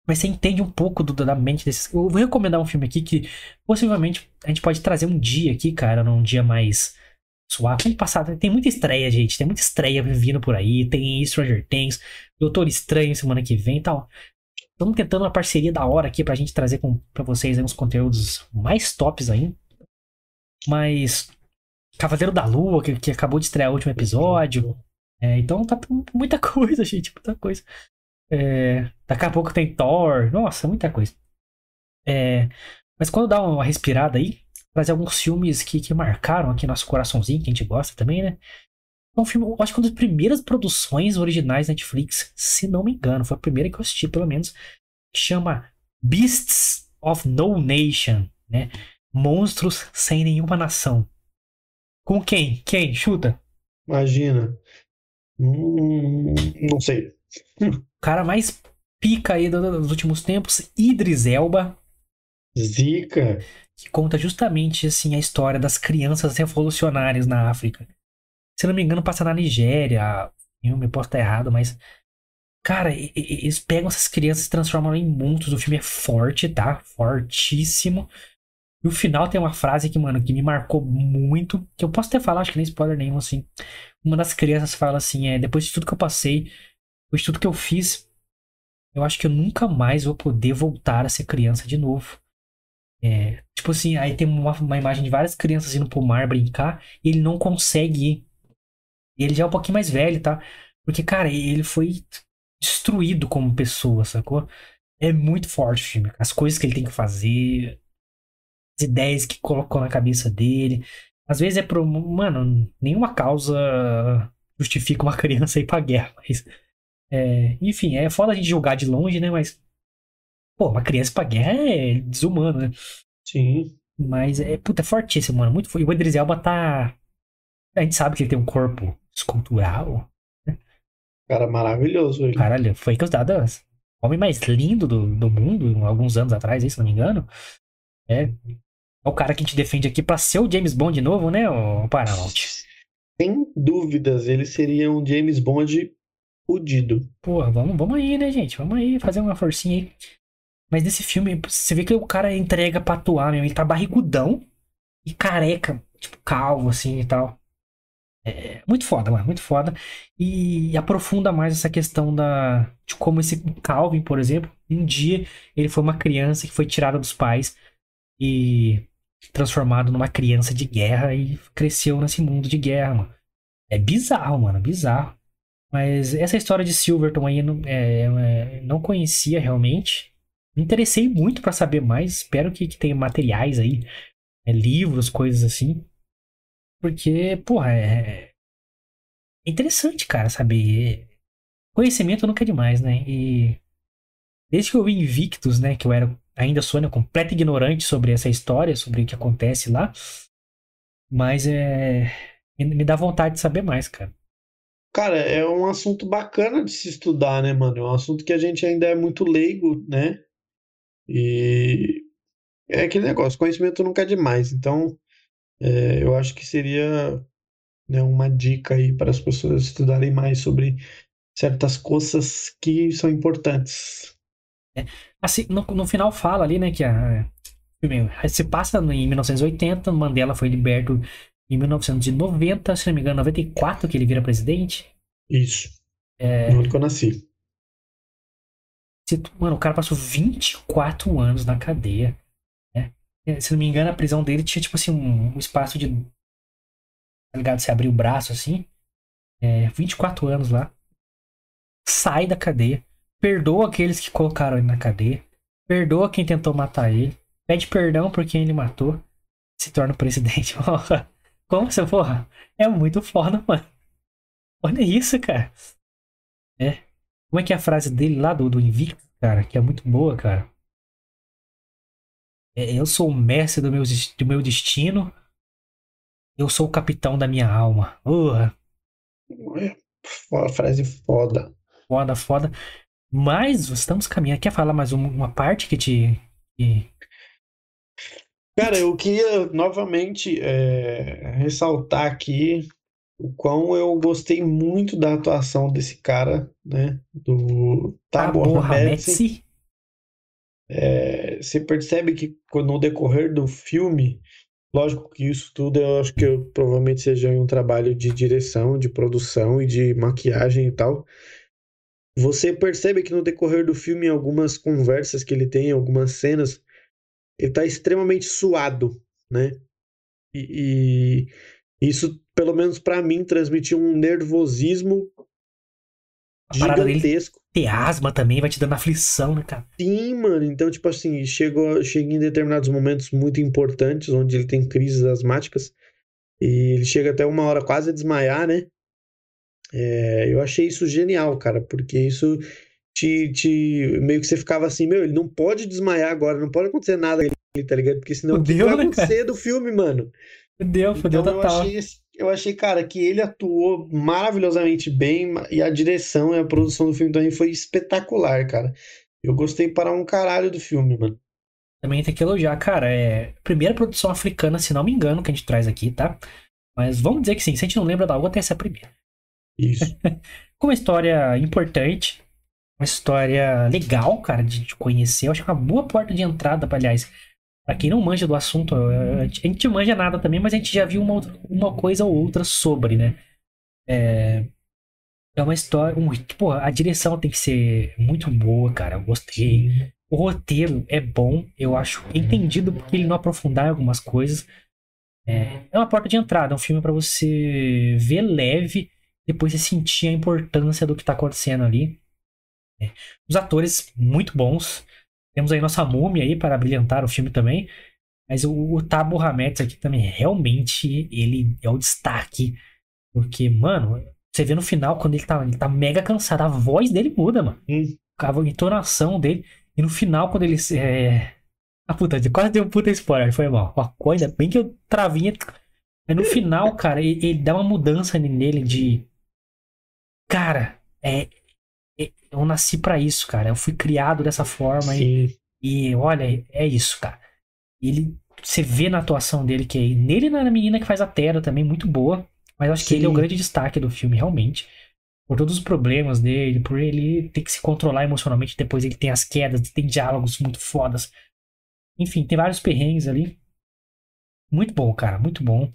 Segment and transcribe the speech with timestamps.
[0.07, 1.93] Mas você entende um pouco do- da mente desses.
[1.93, 3.29] Eu vou recomendar um filme aqui que
[3.67, 6.95] possivelmente a gente pode trazer um dia aqui, cara, num dia mais
[7.51, 7.83] suave.
[7.83, 8.25] Vamos passar.
[8.37, 9.37] Tem muita estreia, gente.
[9.37, 10.89] Tem muita estreia vindo por aí.
[10.89, 12.01] Tem Stranger Things,
[12.39, 14.09] Doutor Estranho semana que vem e tal.
[14.73, 18.49] Estamos tentando uma parceria da hora aqui pra gente trazer com, pra vocês uns conteúdos
[18.53, 19.57] mais tops ainda.
[20.67, 21.31] Mas.
[21.99, 24.79] Cavaleiro da Lua, que, que acabou de estrear o último episódio.
[25.21, 25.79] É, então tá
[26.15, 27.63] muita coisa, gente, muita coisa.
[28.33, 31.13] É, daqui a pouco tem Thor, nossa, muita coisa.
[32.07, 32.49] É,
[32.99, 34.39] mas quando dá uma respirada aí,
[34.75, 38.39] trazer alguns filmes que, que marcaram aqui nosso coraçãozinho, que a gente gosta também, né?
[39.17, 42.93] É um filme, acho que uma das primeiras produções originais da Netflix, se não me
[42.93, 44.55] engano, foi a primeira que eu assisti, pelo menos,
[45.15, 45.69] chama
[46.03, 48.71] Beasts of No Nation, né?
[49.13, 51.09] Monstros sem nenhuma nação.
[52.05, 52.63] Com quem?
[52.65, 52.95] Quem?
[52.95, 53.41] Chuta.
[53.89, 54.57] Imagina.
[55.39, 56.35] Hum,
[56.71, 57.09] não sei.
[57.61, 58.63] O cara mais
[59.01, 61.77] pica aí dos últimos tempos, Idris Elba.
[62.57, 63.41] Zica.
[63.81, 67.89] Que conta justamente assim a história das crianças revolucionárias na África.
[68.59, 70.31] Se não me engano, passa na Nigéria.
[70.63, 71.79] Eu me posso estar errado, mas.
[72.63, 75.55] Cara, eles pegam essas crianças e transformam em monstros.
[75.55, 76.81] O filme é forte, tá?
[76.81, 78.07] Fortíssimo.
[78.85, 81.67] E o final tem uma frase que, mano, que me marcou muito.
[81.75, 83.47] Que eu posso até falar, acho que nem spoiler nenhum, assim.
[84.05, 86.53] Uma das crianças fala assim: é, depois de tudo que eu passei,
[87.07, 88.07] depois de tudo que eu fiz,
[88.95, 92.20] eu acho que eu nunca mais vou poder voltar a ser criança de novo.
[93.03, 96.83] É, tipo assim, aí tem uma, uma, imagem de várias crianças indo pro mar brincar
[97.03, 98.27] e ele não consegue ir.
[99.19, 100.43] Ele já é um pouquinho mais velho, tá?
[100.85, 102.05] Porque, cara, ele foi
[102.61, 104.49] destruído como pessoa, sacou?
[105.01, 106.13] É muito forte o filme.
[106.19, 107.81] As coisas que ele tem que fazer,
[108.79, 110.85] as ideias que colocou na cabeça dele.
[111.27, 111.87] Às vezes é pro.
[111.87, 113.55] Mano, nenhuma causa
[114.59, 116.45] justifica uma criança ir pra guerra, mas.
[117.13, 119.31] É, enfim, é foda a gente julgar de longe, né?
[119.31, 119.61] Mas.
[120.61, 122.71] Pô, uma criança pra guerra é desumano, né?
[123.27, 123.75] Sim.
[123.99, 125.51] Mas é, puta, é fortíssimo, mano.
[125.51, 126.95] Muito, e o Idris Elba tá.
[127.75, 130.07] A gente sabe que ele tem um corpo escultural.
[130.47, 130.59] Né?
[131.27, 132.35] Cara maravilhoso ele.
[132.35, 136.85] Caralho, foi considerado o homem mais lindo do, do mundo, alguns anos atrás, se não
[136.85, 137.27] me engano.
[138.07, 138.29] É, é
[139.09, 141.49] o cara que a gente defende aqui pra ser o James Bond de novo, né,
[141.49, 142.35] o Paramount?
[143.19, 145.91] Sem dúvidas, ele seria um James Bond
[146.47, 147.01] fudido.
[147.23, 148.59] Porra, vamos, vamos aí, né, gente?
[148.59, 150.20] Vamos aí fazer uma forcinha aí.
[150.71, 153.35] Mas nesse filme, você vê que o cara entrega pra atuar.
[153.35, 154.47] Ele tá barrigudão
[155.05, 157.41] e careca, tipo, calvo, assim e tal.
[158.25, 159.75] É muito foda, mano, muito foda.
[160.19, 165.69] E aprofunda mais essa questão da de como esse Calvin, por exemplo, um dia ele
[165.69, 167.57] foi uma criança que foi tirada dos pais
[168.21, 168.87] e
[169.33, 173.15] transformado numa criança de guerra e cresceu nesse mundo de guerra, mano.
[173.71, 175.17] É bizarro, mano, bizarro.
[175.73, 178.03] Mas essa história de Silverton aí não, é,
[178.59, 180.10] é, não conhecia realmente.
[180.57, 182.19] Me interessei muito para saber mais.
[182.19, 183.81] Espero que, que tenha materiais aí,
[184.47, 185.85] é, livros, coisas assim.
[186.81, 188.33] Porque, porra, é,
[189.47, 191.09] é interessante, cara, saber.
[191.75, 193.05] Conhecimento nunca é demais, né?
[193.07, 193.61] E
[194.51, 198.13] desde que eu vi Invictus, né, que eu era ainda sou né, completo ignorante sobre
[198.13, 199.93] essa história, sobre o que acontece lá,
[201.11, 202.11] mas é
[202.59, 204.13] me dá vontade de saber mais, cara.
[204.93, 207.79] Cara, é um assunto bacana de se estudar, né, mano?
[207.79, 210.19] É um assunto que a gente ainda é muito leigo, né?
[211.13, 212.05] E
[212.69, 214.53] é aquele negócio, conhecimento nunca é demais.
[214.53, 214.97] Então,
[215.61, 217.21] é, eu acho que seria
[217.89, 220.77] né, uma dica aí para as pessoas estudarem mais sobre
[221.37, 224.17] certas coisas que são importantes.
[224.77, 224.87] É,
[225.21, 227.29] assim, no, no, final fala ali, né, que a,
[228.29, 231.01] se passa em 1980, Mandela foi liberto
[231.51, 234.89] em 1990, se não me engano, 94 que ele vira presidente.
[235.29, 235.71] Isso.
[236.21, 236.53] É...
[236.53, 237.29] No ano que eu nasci.
[239.39, 242.17] Mano, o cara passou 24 anos na cadeia.
[242.75, 242.93] Né?
[243.27, 245.89] É, se não me engano, a prisão dele tinha, tipo assim, um, um espaço de.
[247.33, 247.59] Tá ligado?
[247.59, 248.65] Você abrir o braço assim.
[249.41, 250.73] É, 24 anos lá.
[251.89, 252.85] Sai da cadeia
[253.21, 255.23] perdoa aqueles que colocaram ele na cadeia,
[255.69, 259.01] perdoa quem tentou matar ele, pede perdão por quem ele matou,
[259.61, 260.57] se torna o presidente.
[261.47, 262.27] Como essa porra?
[262.59, 263.65] É muito foda, mano.
[264.63, 265.53] Olha isso, cara.
[266.59, 266.79] É.
[267.31, 269.45] Como é que é a frase dele lá do, do Invicto, cara?
[269.45, 270.51] Que é muito boa, cara.
[272.57, 273.85] É, eu sou o mestre do meu,
[274.19, 275.15] do meu destino.
[276.37, 278.01] Eu sou o capitão da minha alma.
[278.03, 278.57] Porra.
[280.55, 281.55] Frase foda.
[281.87, 282.51] Foda, foda.
[283.13, 284.41] Mas estamos caminhando.
[284.41, 286.21] Quer falar mais uma parte que te.
[286.59, 286.91] Que...
[288.59, 292.69] Cara, eu queria novamente é, ressaltar aqui
[293.21, 296.99] o quão eu gostei muito da atuação desse cara, né?
[297.13, 299.45] Do Tabor Hametsi.
[300.71, 304.21] É, você percebe que no decorrer do filme,
[304.75, 308.89] lógico que isso tudo eu acho que eu, provavelmente seja um trabalho de direção, de
[308.89, 311.05] produção e de maquiagem e tal.
[312.17, 316.63] Você percebe que no decorrer do filme, em algumas conversas que ele tem, algumas cenas,
[317.39, 319.53] ele tá extremamente suado, né?
[320.35, 321.27] E,
[321.81, 325.11] e isso, pelo menos para mim, transmitiu um nervosismo
[326.49, 327.39] a gigantesco.
[327.53, 329.67] Ter asma também vai te dando aflição, né, cara?
[329.79, 330.43] Sim, mano.
[330.43, 335.71] Então, tipo assim, chegou, chega em determinados momentos muito importantes, onde ele tem crises asmáticas,
[336.41, 338.67] e ele chega até uma hora quase a desmaiar, né?
[339.73, 342.39] É, eu achei isso genial, cara, porque isso
[342.95, 346.69] te, te meio que você ficava assim, meu, ele não pode desmaiar agora, não pode
[346.69, 347.23] acontecer nada
[347.69, 347.99] tá ligado?
[347.99, 349.25] Porque senão o que vai né, acontecer cara?
[349.27, 350.11] do filme, mano?
[350.61, 351.61] Fudeu, fudeu Então eu total.
[351.61, 356.45] achei, esse- eu achei, cara, que ele atuou maravilhosamente bem e a direção e a
[356.45, 358.75] produção do filme também foi espetacular, cara.
[359.25, 361.19] Eu gostei para um caralho do filme, mano.
[361.83, 362.93] Também tem que elogiar, cara.
[362.93, 366.19] É a primeira produção africana, se não me engano, que a gente traz aqui, tá?
[366.77, 368.59] Mas vamos dizer que sim, se a gente não lembra da outra, essa é a
[368.59, 368.91] primeira.
[369.59, 369.97] Isso.
[370.61, 372.23] Com uma história importante,
[372.79, 375.27] uma história legal, cara, de, de conhecer.
[375.27, 377.11] Eu acho que é uma boa porta de entrada, pra, aliás.
[377.71, 380.57] Pra quem não manja do assunto, a gente, a gente manja nada também, mas a
[380.57, 383.17] gente já viu uma, outra- uma coisa ou outra sobre, né?
[383.89, 384.45] É,
[385.37, 385.99] é uma história.
[385.99, 386.09] Um,
[386.39, 388.97] pô, a direção tem que ser muito boa, cara.
[388.97, 389.93] Eu gostei.
[390.11, 394.47] O roteiro é bom, eu acho entendido porque ele não aprofundar algumas coisas.
[395.27, 398.91] É, é uma porta de entrada, é um filme pra você ver leve,
[399.27, 402.01] depois você sentir a importância do que tá acontecendo ali.
[402.81, 402.91] É.
[403.29, 404.85] Os atores muito bons.
[405.35, 407.69] Temos aí nossa múmia aí para brilhantar o filme também.
[408.29, 412.57] Mas o, o Tabo Hametz aqui também, realmente, ele é o destaque.
[413.13, 414.03] Porque, mano,
[414.33, 417.43] você vê no final, quando ele tá, ele tá mega cansado, a voz dele muda,
[417.43, 419.45] mano Hum, a entonação dele.
[419.77, 420.57] E no final, quando ele.
[420.77, 421.35] É...
[421.89, 423.75] Ah, puta, quase deu um puta spoiler, foi mal.
[423.77, 425.33] Ó, ainda bem que eu travinha.
[426.07, 429.05] Mas no final, cara, ele, ele dá uma mudança nele de.
[430.29, 431.29] Cara, é.
[432.31, 433.49] Eu nasci pra isso, cara.
[433.49, 435.37] Eu fui criado dessa forma e, sim.
[435.63, 437.21] e olha, é isso, cara.
[437.81, 438.17] Ele.
[438.43, 441.63] Você vê na atuação dele que é nele na menina que faz a Terra também,
[441.63, 442.27] muito boa.
[442.59, 443.17] Mas acho que ele é o Sim.
[443.17, 444.69] grande destaque do filme, realmente
[445.31, 449.11] por todos os problemas dele, por ele ter que se controlar emocionalmente, depois ele tem
[449.11, 451.13] as quedas, tem diálogos muito fodas.
[451.97, 453.39] Enfim, tem vários perrengues ali.
[454.51, 455.73] Muito bom, cara, muito bom.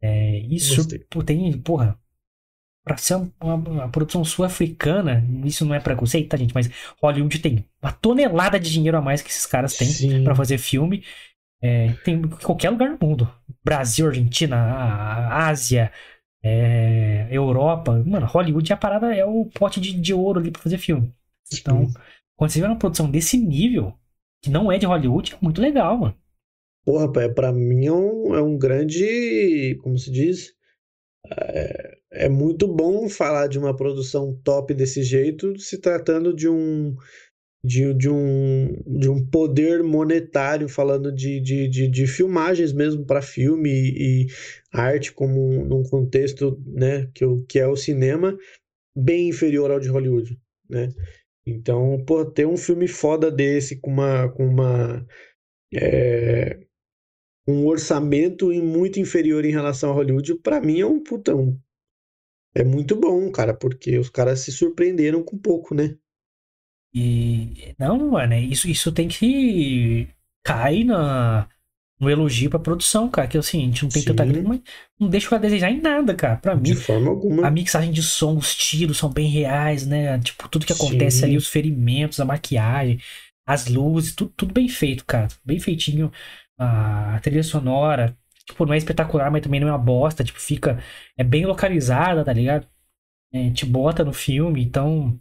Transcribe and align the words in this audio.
É, 0.00 0.38
isso 0.38 0.88
tem, 1.22 1.60
porra, 1.60 2.00
pra 2.94 2.96
ser 2.96 3.14
uma, 3.40 3.54
uma 3.54 3.88
produção 3.88 4.24
sul-africana, 4.24 5.24
isso 5.44 5.64
não 5.64 5.74
é 5.74 5.80
preconceito, 5.80 6.28
tá, 6.28 6.36
gente? 6.36 6.54
Mas 6.54 6.68
Hollywood 7.00 7.38
tem 7.38 7.64
uma 7.82 7.92
tonelada 7.92 8.58
de 8.58 8.70
dinheiro 8.70 8.96
a 8.96 9.02
mais 9.02 9.22
que 9.22 9.30
esses 9.30 9.46
caras 9.46 9.76
têm 9.76 10.24
pra 10.24 10.34
fazer 10.34 10.58
filme. 10.58 11.04
É, 11.60 11.92
tem 12.04 12.14
em 12.14 12.28
qualquer 12.28 12.70
lugar 12.70 12.96
do 12.96 13.06
mundo. 13.06 13.32
Brasil, 13.64 14.06
Argentina, 14.06 15.28
Ásia, 15.28 15.92
é, 16.42 17.28
Europa. 17.30 18.02
Mano, 18.06 18.26
Hollywood 18.26 18.72
é 18.72 18.74
a 18.74 18.78
parada, 18.78 19.14
é 19.14 19.24
o 19.24 19.44
pote 19.46 19.80
de, 19.80 19.92
de 19.92 20.14
ouro 20.14 20.40
ali 20.40 20.50
pra 20.50 20.62
fazer 20.62 20.78
filme. 20.78 21.12
Então, 21.52 21.88
Sim. 21.88 21.94
quando 22.36 22.50
você 22.50 22.60
vê 22.60 22.66
uma 22.66 22.78
produção 22.78 23.10
desse 23.10 23.36
nível, 23.36 23.94
que 24.42 24.50
não 24.50 24.70
é 24.70 24.78
de 24.78 24.86
Hollywood, 24.86 25.34
é 25.34 25.38
muito 25.40 25.60
legal, 25.60 25.98
mano. 25.98 26.14
Porra, 26.84 27.10
pra 27.34 27.52
mim 27.52 27.86
é 27.86 27.92
um, 27.92 28.34
é 28.34 28.42
um 28.42 28.56
grande, 28.56 29.78
como 29.82 29.98
se 29.98 30.10
diz? 30.10 30.54
É, 32.28 32.30
muito 32.30 32.68
bom 32.68 33.08
falar 33.08 33.46
de 33.48 33.58
uma 33.58 33.74
produção 33.74 34.38
top 34.44 34.74
desse 34.74 35.02
jeito, 35.02 35.58
se 35.58 35.78
tratando 35.78 36.34
de 36.34 36.48
um 36.48 36.94
de, 37.64 37.94
de 37.94 38.08
um 38.10 38.76
de 38.86 39.08
um 39.10 39.26
poder 39.26 39.82
monetário, 39.82 40.68
falando 40.68 41.12
de, 41.12 41.40
de, 41.40 41.68
de, 41.68 41.88
de 41.88 42.06
filmagens 42.06 42.72
mesmo 42.72 43.04
para 43.06 43.22
filme 43.22 43.70
e, 43.70 44.24
e 44.24 44.28
arte 44.72 45.12
como 45.12 45.40
um- 45.50 45.64
num 45.66 45.82
contexto, 45.84 46.62
né, 46.66 47.08
que, 47.14 47.24
o- 47.24 47.44
que 47.48 47.58
é 47.58 47.66
o 47.68 47.76
cinema, 47.76 48.36
bem 48.96 49.28
inferior 49.30 49.70
ao 49.70 49.80
de 49.80 49.88
Hollywood, 49.88 50.38
né? 50.70 50.88
Então, 51.46 52.02
pô, 52.06 52.24
ter 52.26 52.46
um 52.46 52.56
filme 52.58 52.88
foda 52.88 53.30
desse 53.30 53.76
com 53.80 53.90
uma 53.92 54.28
com 54.30 54.46
uma 54.46 55.06
é, 55.74 56.60
um 57.48 57.66
orçamento 57.66 58.52
muito 58.62 59.00
inferior 59.00 59.44
em 59.44 59.50
relação 59.52 59.90
a 59.90 59.94
Hollywood, 59.94 60.36
pra 60.36 60.60
mim 60.60 60.80
é 60.80 60.86
um 60.86 61.02
putão. 61.02 61.58
É 62.54 62.64
muito 62.64 62.96
bom, 62.96 63.30
cara, 63.30 63.54
porque 63.54 63.98
os 63.98 64.10
caras 64.10 64.40
se 64.40 64.52
surpreenderam 64.52 65.22
com 65.22 65.38
pouco, 65.38 65.74
né? 65.74 65.96
E 66.94 67.74
não, 67.78 68.10
mano, 68.10 68.32
é 68.34 68.40
isso, 68.40 68.68
isso 68.68 68.90
tem 68.92 69.08
que 69.08 70.08
cair 70.42 70.84
na, 70.84 71.48
no 72.00 72.08
elogio 72.10 72.50
pra 72.50 72.58
produção, 72.58 73.10
cara. 73.10 73.28
Que 73.28 73.38
assim, 73.38 73.58
a 73.62 73.66
gente 73.66 73.82
não 73.84 73.90
tem 73.90 74.02
tanta 74.02 74.24
Sim. 74.24 74.32
grana, 74.32 74.48
mas 74.48 74.60
não 74.98 75.08
deixa 75.08 75.34
a 75.36 75.38
desejar 75.38 75.70
em 75.70 75.80
nada, 75.80 76.14
cara. 76.14 76.36
Pra 76.38 76.56
mim, 76.56 76.62
De 76.62 76.74
forma 76.74 77.10
alguma. 77.10 77.46
a 77.46 77.50
mixagem 77.50 77.92
de 77.92 78.02
som, 78.02 78.36
os 78.36 78.54
tiros 78.56 78.98
são 78.98 79.10
bem 79.12 79.28
reais, 79.28 79.86
né? 79.86 80.18
Tipo, 80.20 80.48
tudo 80.48 80.66
que 80.66 80.72
acontece 80.72 81.18
Sim. 81.18 81.24
ali, 81.26 81.36
os 81.36 81.48
ferimentos, 81.48 82.20
a 82.20 82.24
maquiagem, 82.24 82.98
as 83.46 83.66
luzes, 83.66 84.14
tudo, 84.14 84.32
tudo 84.36 84.54
bem 84.54 84.68
feito, 84.68 85.04
cara. 85.04 85.28
Bem 85.44 85.60
feitinho. 85.60 86.10
A 86.58 87.20
trilha 87.22 87.42
sonora, 87.42 88.16
tipo, 88.48 88.66
não 88.66 88.74
é 88.74 88.78
espetacular, 88.78 89.30
mas 89.30 89.42
também 89.42 89.60
não 89.60 89.68
é 89.68 89.72
uma 89.72 89.78
bosta. 89.78 90.24
Tipo, 90.24 90.40
fica. 90.40 90.82
É 91.16 91.24
bem 91.24 91.46
localizada, 91.46 92.24
tá 92.24 92.32
ligado? 92.32 92.68
É, 93.32 93.50
te 93.52 93.66
bota 93.66 94.04
no 94.04 94.12
filme, 94.14 94.62
então. 94.64 95.20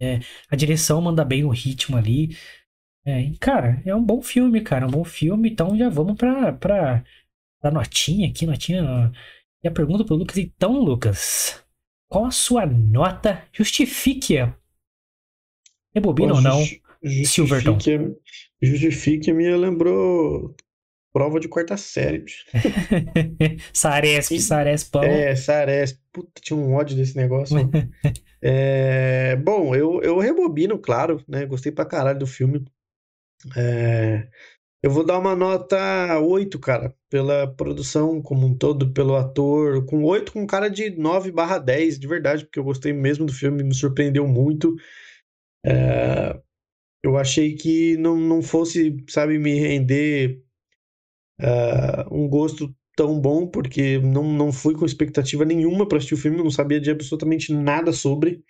é, 0.00 0.20
a 0.50 0.56
direção 0.56 1.00
manda 1.00 1.24
bem 1.24 1.44
o 1.44 1.50
ritmo 1.50 1.96
ali. 1.96 2.36
É, 3.06 3.20
e, 3.22 3.36
cara, 3.38 3.82
é 3.86 3.94
um 3.94 4.04
bom 4.04 4.22
filme, 4.22 4.60
cara. 4.62 4.84
É 4.86 4.88
um 4.88 4.90
bom 4.92 5.04
filme, 5.04 5.50
então 5.50 5.76
já 5.78 5.88
vamos 5.88 6.16
pra, 6.16 6.52
pra, 6.54 7.04
pra 7.60 7.70
notinha 7.72 8.28
aqui, 8.30 8.46
notinha. 8.46 9.12
E 9.64 9.68
a 9.68 9.72
pergunta 9.72 10.04
pro 10.04 10.16
Lucas, 10.16 10.38
então, 10.38 10.74
Lucas, 10.80 11.64
qual 12.10 12.26
a 12.26 12.30
sua 12.32 12.66
nota? 12.66 13.44
Justifique-a. 13.52 14.54
Rebobina 15.94 16.34
ou 16.34 16.40
não? 16.40 16.60
Jus- 17.02 17.30
Silverton. 17.30 17.78
Justifique, 17.78 18.16
justifique 18.62 19.32
me 19.32 19.54
lembrou 19.56 20.54
prova 21.16 21.40
de 21.40 21.48
quarta 21.48 21.78
série. 21.78 22.18
bicho. 22.18 22.44
Saresp. 23.72 24.38
Sarespão. 24.38 25.02
É, 25.02 25.34
Sares. 25.34 25.98
Puta, 26.12 26.42
tinha 26.42 26.58
um 26.58 26.74
ódio 26.74 26.94
desse 26.94 27.16
negócio. 27.16 27.56
É, 28.48 29.34
bom, 29.36 29.74
eu, 29.74 30.00
eu 30.02 30.18
rebobino, 30.18 30.78
claro, 30.78 31.24
né? 31.26 31.46
Gostei 31.46 31.72
pra 31.72 31.86
caralho 31.86 32.18
do 32.18 32.26
filme. 32.26 32.64
É, 33.56 34.28
eu 34.84 34.90
vou 34.90 35.04
dar 35.04 35.18
uma 35.18 35.34
nota 35.34 36.20
8, 36.20 36.56
cara, 36.60 36.94
pela 37.10 37.48
produção 37.48 38.22
como 38.22 38.46
um 38.46 38.54
todo, 38.54 38.92
pelo 38.92 39.16
ator, 39.16 39.84
com 39.86 40.04
8 40.04 40.32
com 40.32 40.46
cara 40.46 40.68
de 40.68 40.90
9 40.90 41.32
barra 41.32 41.58
10, 41.58 41.98
de 41.98 42.06
verdade, 42.06 42.44
porque 42.44 42.58
eu 42.60 42.64
gostei 42.64 42.92
mesmo 42.92 43.26
do 43.26 43.32
filme, 43.32 43.64
me 43.64 43.74
surpreendeu 43.74 44.28
muito. 44.28 44.76
É, 45.64 46.38
eu 47.02 47.16
achei 47.16 47.56
que 47.56 47.96
não, 47.96 48.16
não 48.16 48.42
fosse, 48.42 48.96
sabe, 49.08 49.38
me 49.38 49.58
render 49.58 50.45
ah, 51.40 52.06
um 52.10 52.28
gosto 52.28 52.74
tão 52.96 53.20
bom, 53.20 53.46
porque 53.46 53.98
não, 53.98 54.24
não 54.32 54.52
fui 54.52 54.74
com 54.74 54.86
expectativa 54.86 55.44
nenhuma 55.44 55.86
para 55.86 55.98
assistir 55.98 56.14
o 56.14 56.18
filme, 56.18 56.38
não 56.38 56.50
sabia 56.50 56.80
de 56.80 56.90
absolutamente 56.90 57.52
nada 57.52 57.92
sobre. 57.92 58.42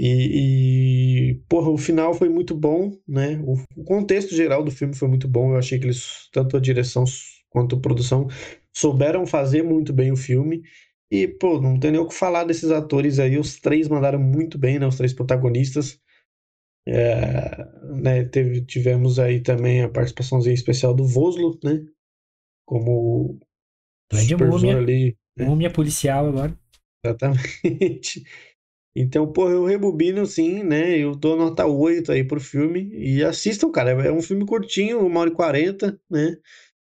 E, 0.00 1.30
e, 1.32 1.34
porra, 1.48 1.70
o 1.70 1.76
final 1.76 2.14
foi 2.14 2.28
muito 2.28 2.54
bom, 2.54 2.92
né? 3.06 3.40
O, 3.44 3.54
o 3.80 3.84
contexto 3.84 4.34
geral 4.34 4.62
do 4.62 4.70
filme 4.70 4.94
foi 4.94 5.08
muito 5.08 5.26
bom. 5.26 5.52
Eu 5.52 5.58
achei 5.58 5.78
que 5.78 5.86
eles, 5.86 6.28
tanto 6.32 6.56
a 6.56 6.60
direção 6.60 7.04
quanto 7.50 7.74
a 7.76 7.80
produção, 7.80 8.28
souberam 8.72 9.26
fazer 9.26 9.62
muito 9.64 9.92
bem 9.92 10.12
o 10.12 10.16
filme. 10.16 10.62
E, 11.10 11.26
pô, 11.26 11.60
não 11.60 11.80
tem 11.80 11.90
nem 11.90 12.00
o 12.00 12.06
que 12.06 12.14
falar 12.14 12.44
desses 12.44 12.70
atores 12.70 13.18
aí. 13.18 13.38
Os 13.38 13.58
três 13.58 13.88
mandaram 13.88 14.20
muito 14.20 14.56
bem, 14.58 14.78
né? 14.78 14.86
Os 14.86 14.96
três 14.96 15.12
protagonistas. 15.12 15.98
É, 16.86 17.64
né, 17.84 18.24
teve, 18.24 18.62
tivemos 18.64 19.18
aí 19.18 19.40
também 19.42 19.82
a 19.82 19.88
participaçãozinha 19.88 20.54
especial 20.54 20.94
do 20.94 21.04
Voslo, 21.04 21.58
né? 21.62 21.84
Como 22.66 23.38
Grande 24.10 24.36
múmia. 24.36 24.76
ali, 24.76 25.16
né? 25.36 25.44
Múmia 25.44 25.70
policial 25.70 26.28
agora. 26.28 26.58
Exatamente. 27.04 28.24
Então, 29.00 29.30
pô, 29.30 29.48
eu 29.48 29.64
rebobino 29.64 30.26
sim, 30.26 30.64
né? 30.64 30.98
Eu 30.98 31.14
dou 31.14 31.36
nota 31.36 31.64
8 31.64 32.10
aí 32.10 32.24
pro 32.24 32.40
filme. 32.40 32.90
E 32.94 33.22
assistam, 33.22 33.70
cara. 33.70 33.90
É 33.90 34.10
um 34.10 34.20
filme 34.20 34.44
curtinho, 34.44 35.06
uma 35.06 35.20
hora 35.20 35.30
e 35.30 35.34
quarenta, 35.34 36.00
né? 36.10 36.36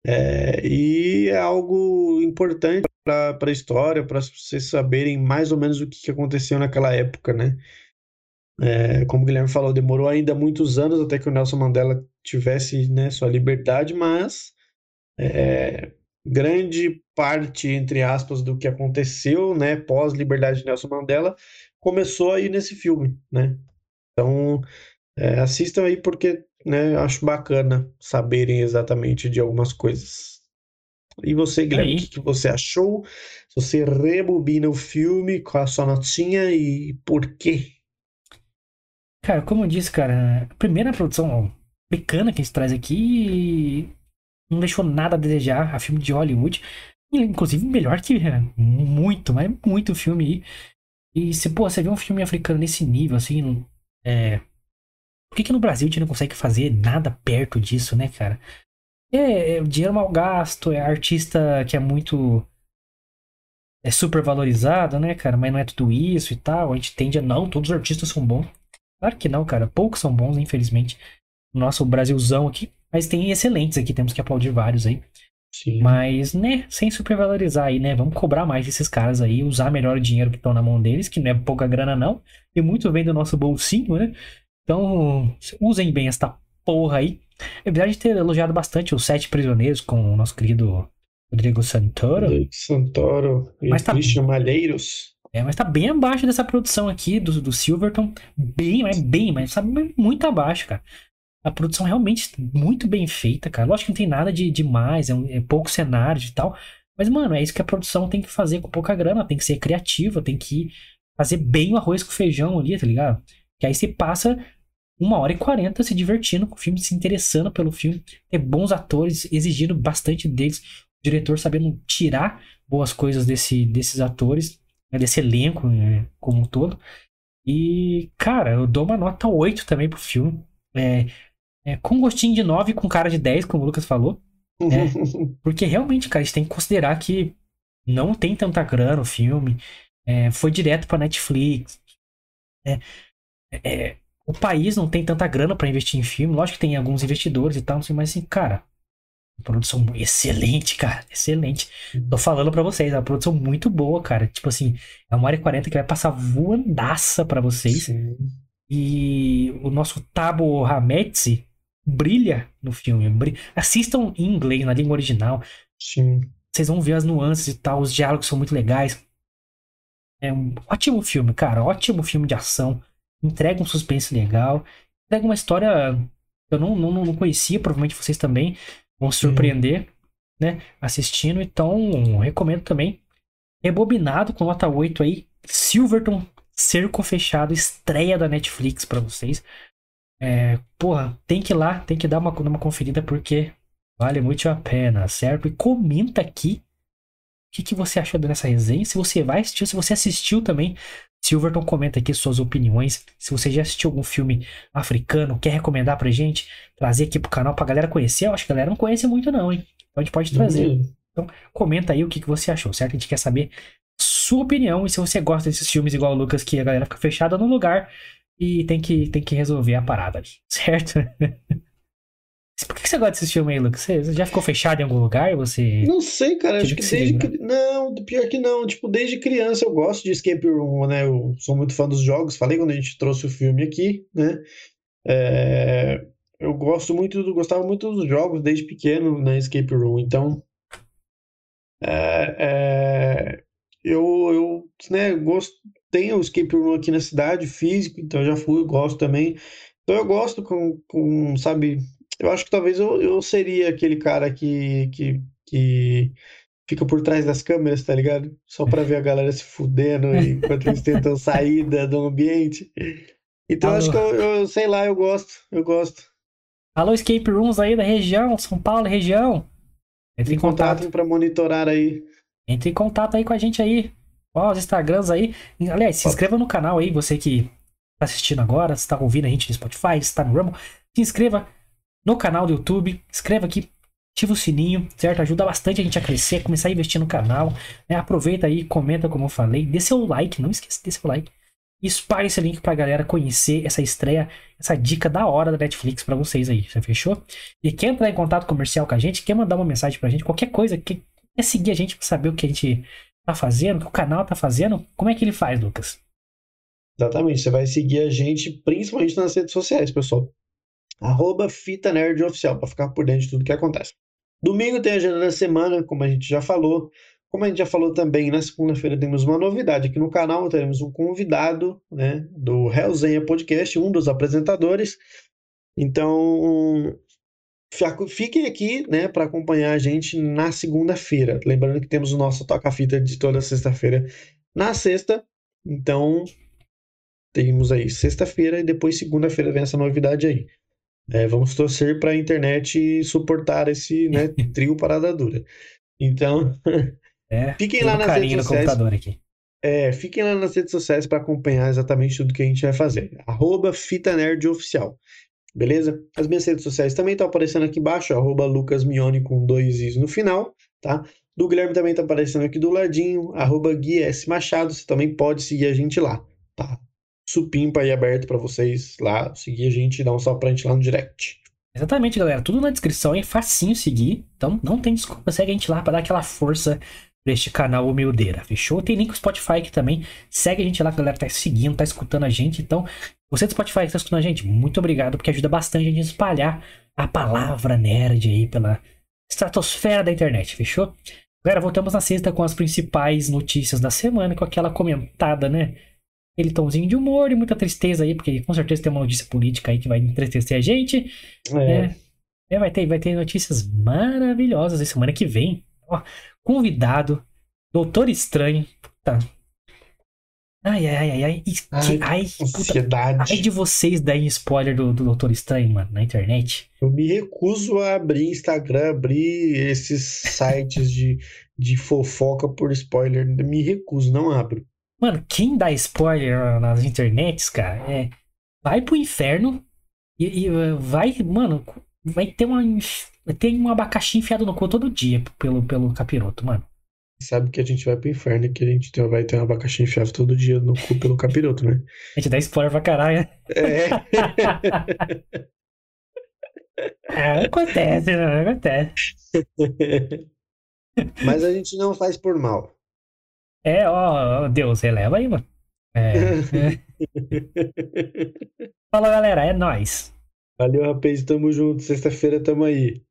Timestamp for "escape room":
230.10-230.86, 239.38-240.00, 246.20-246.74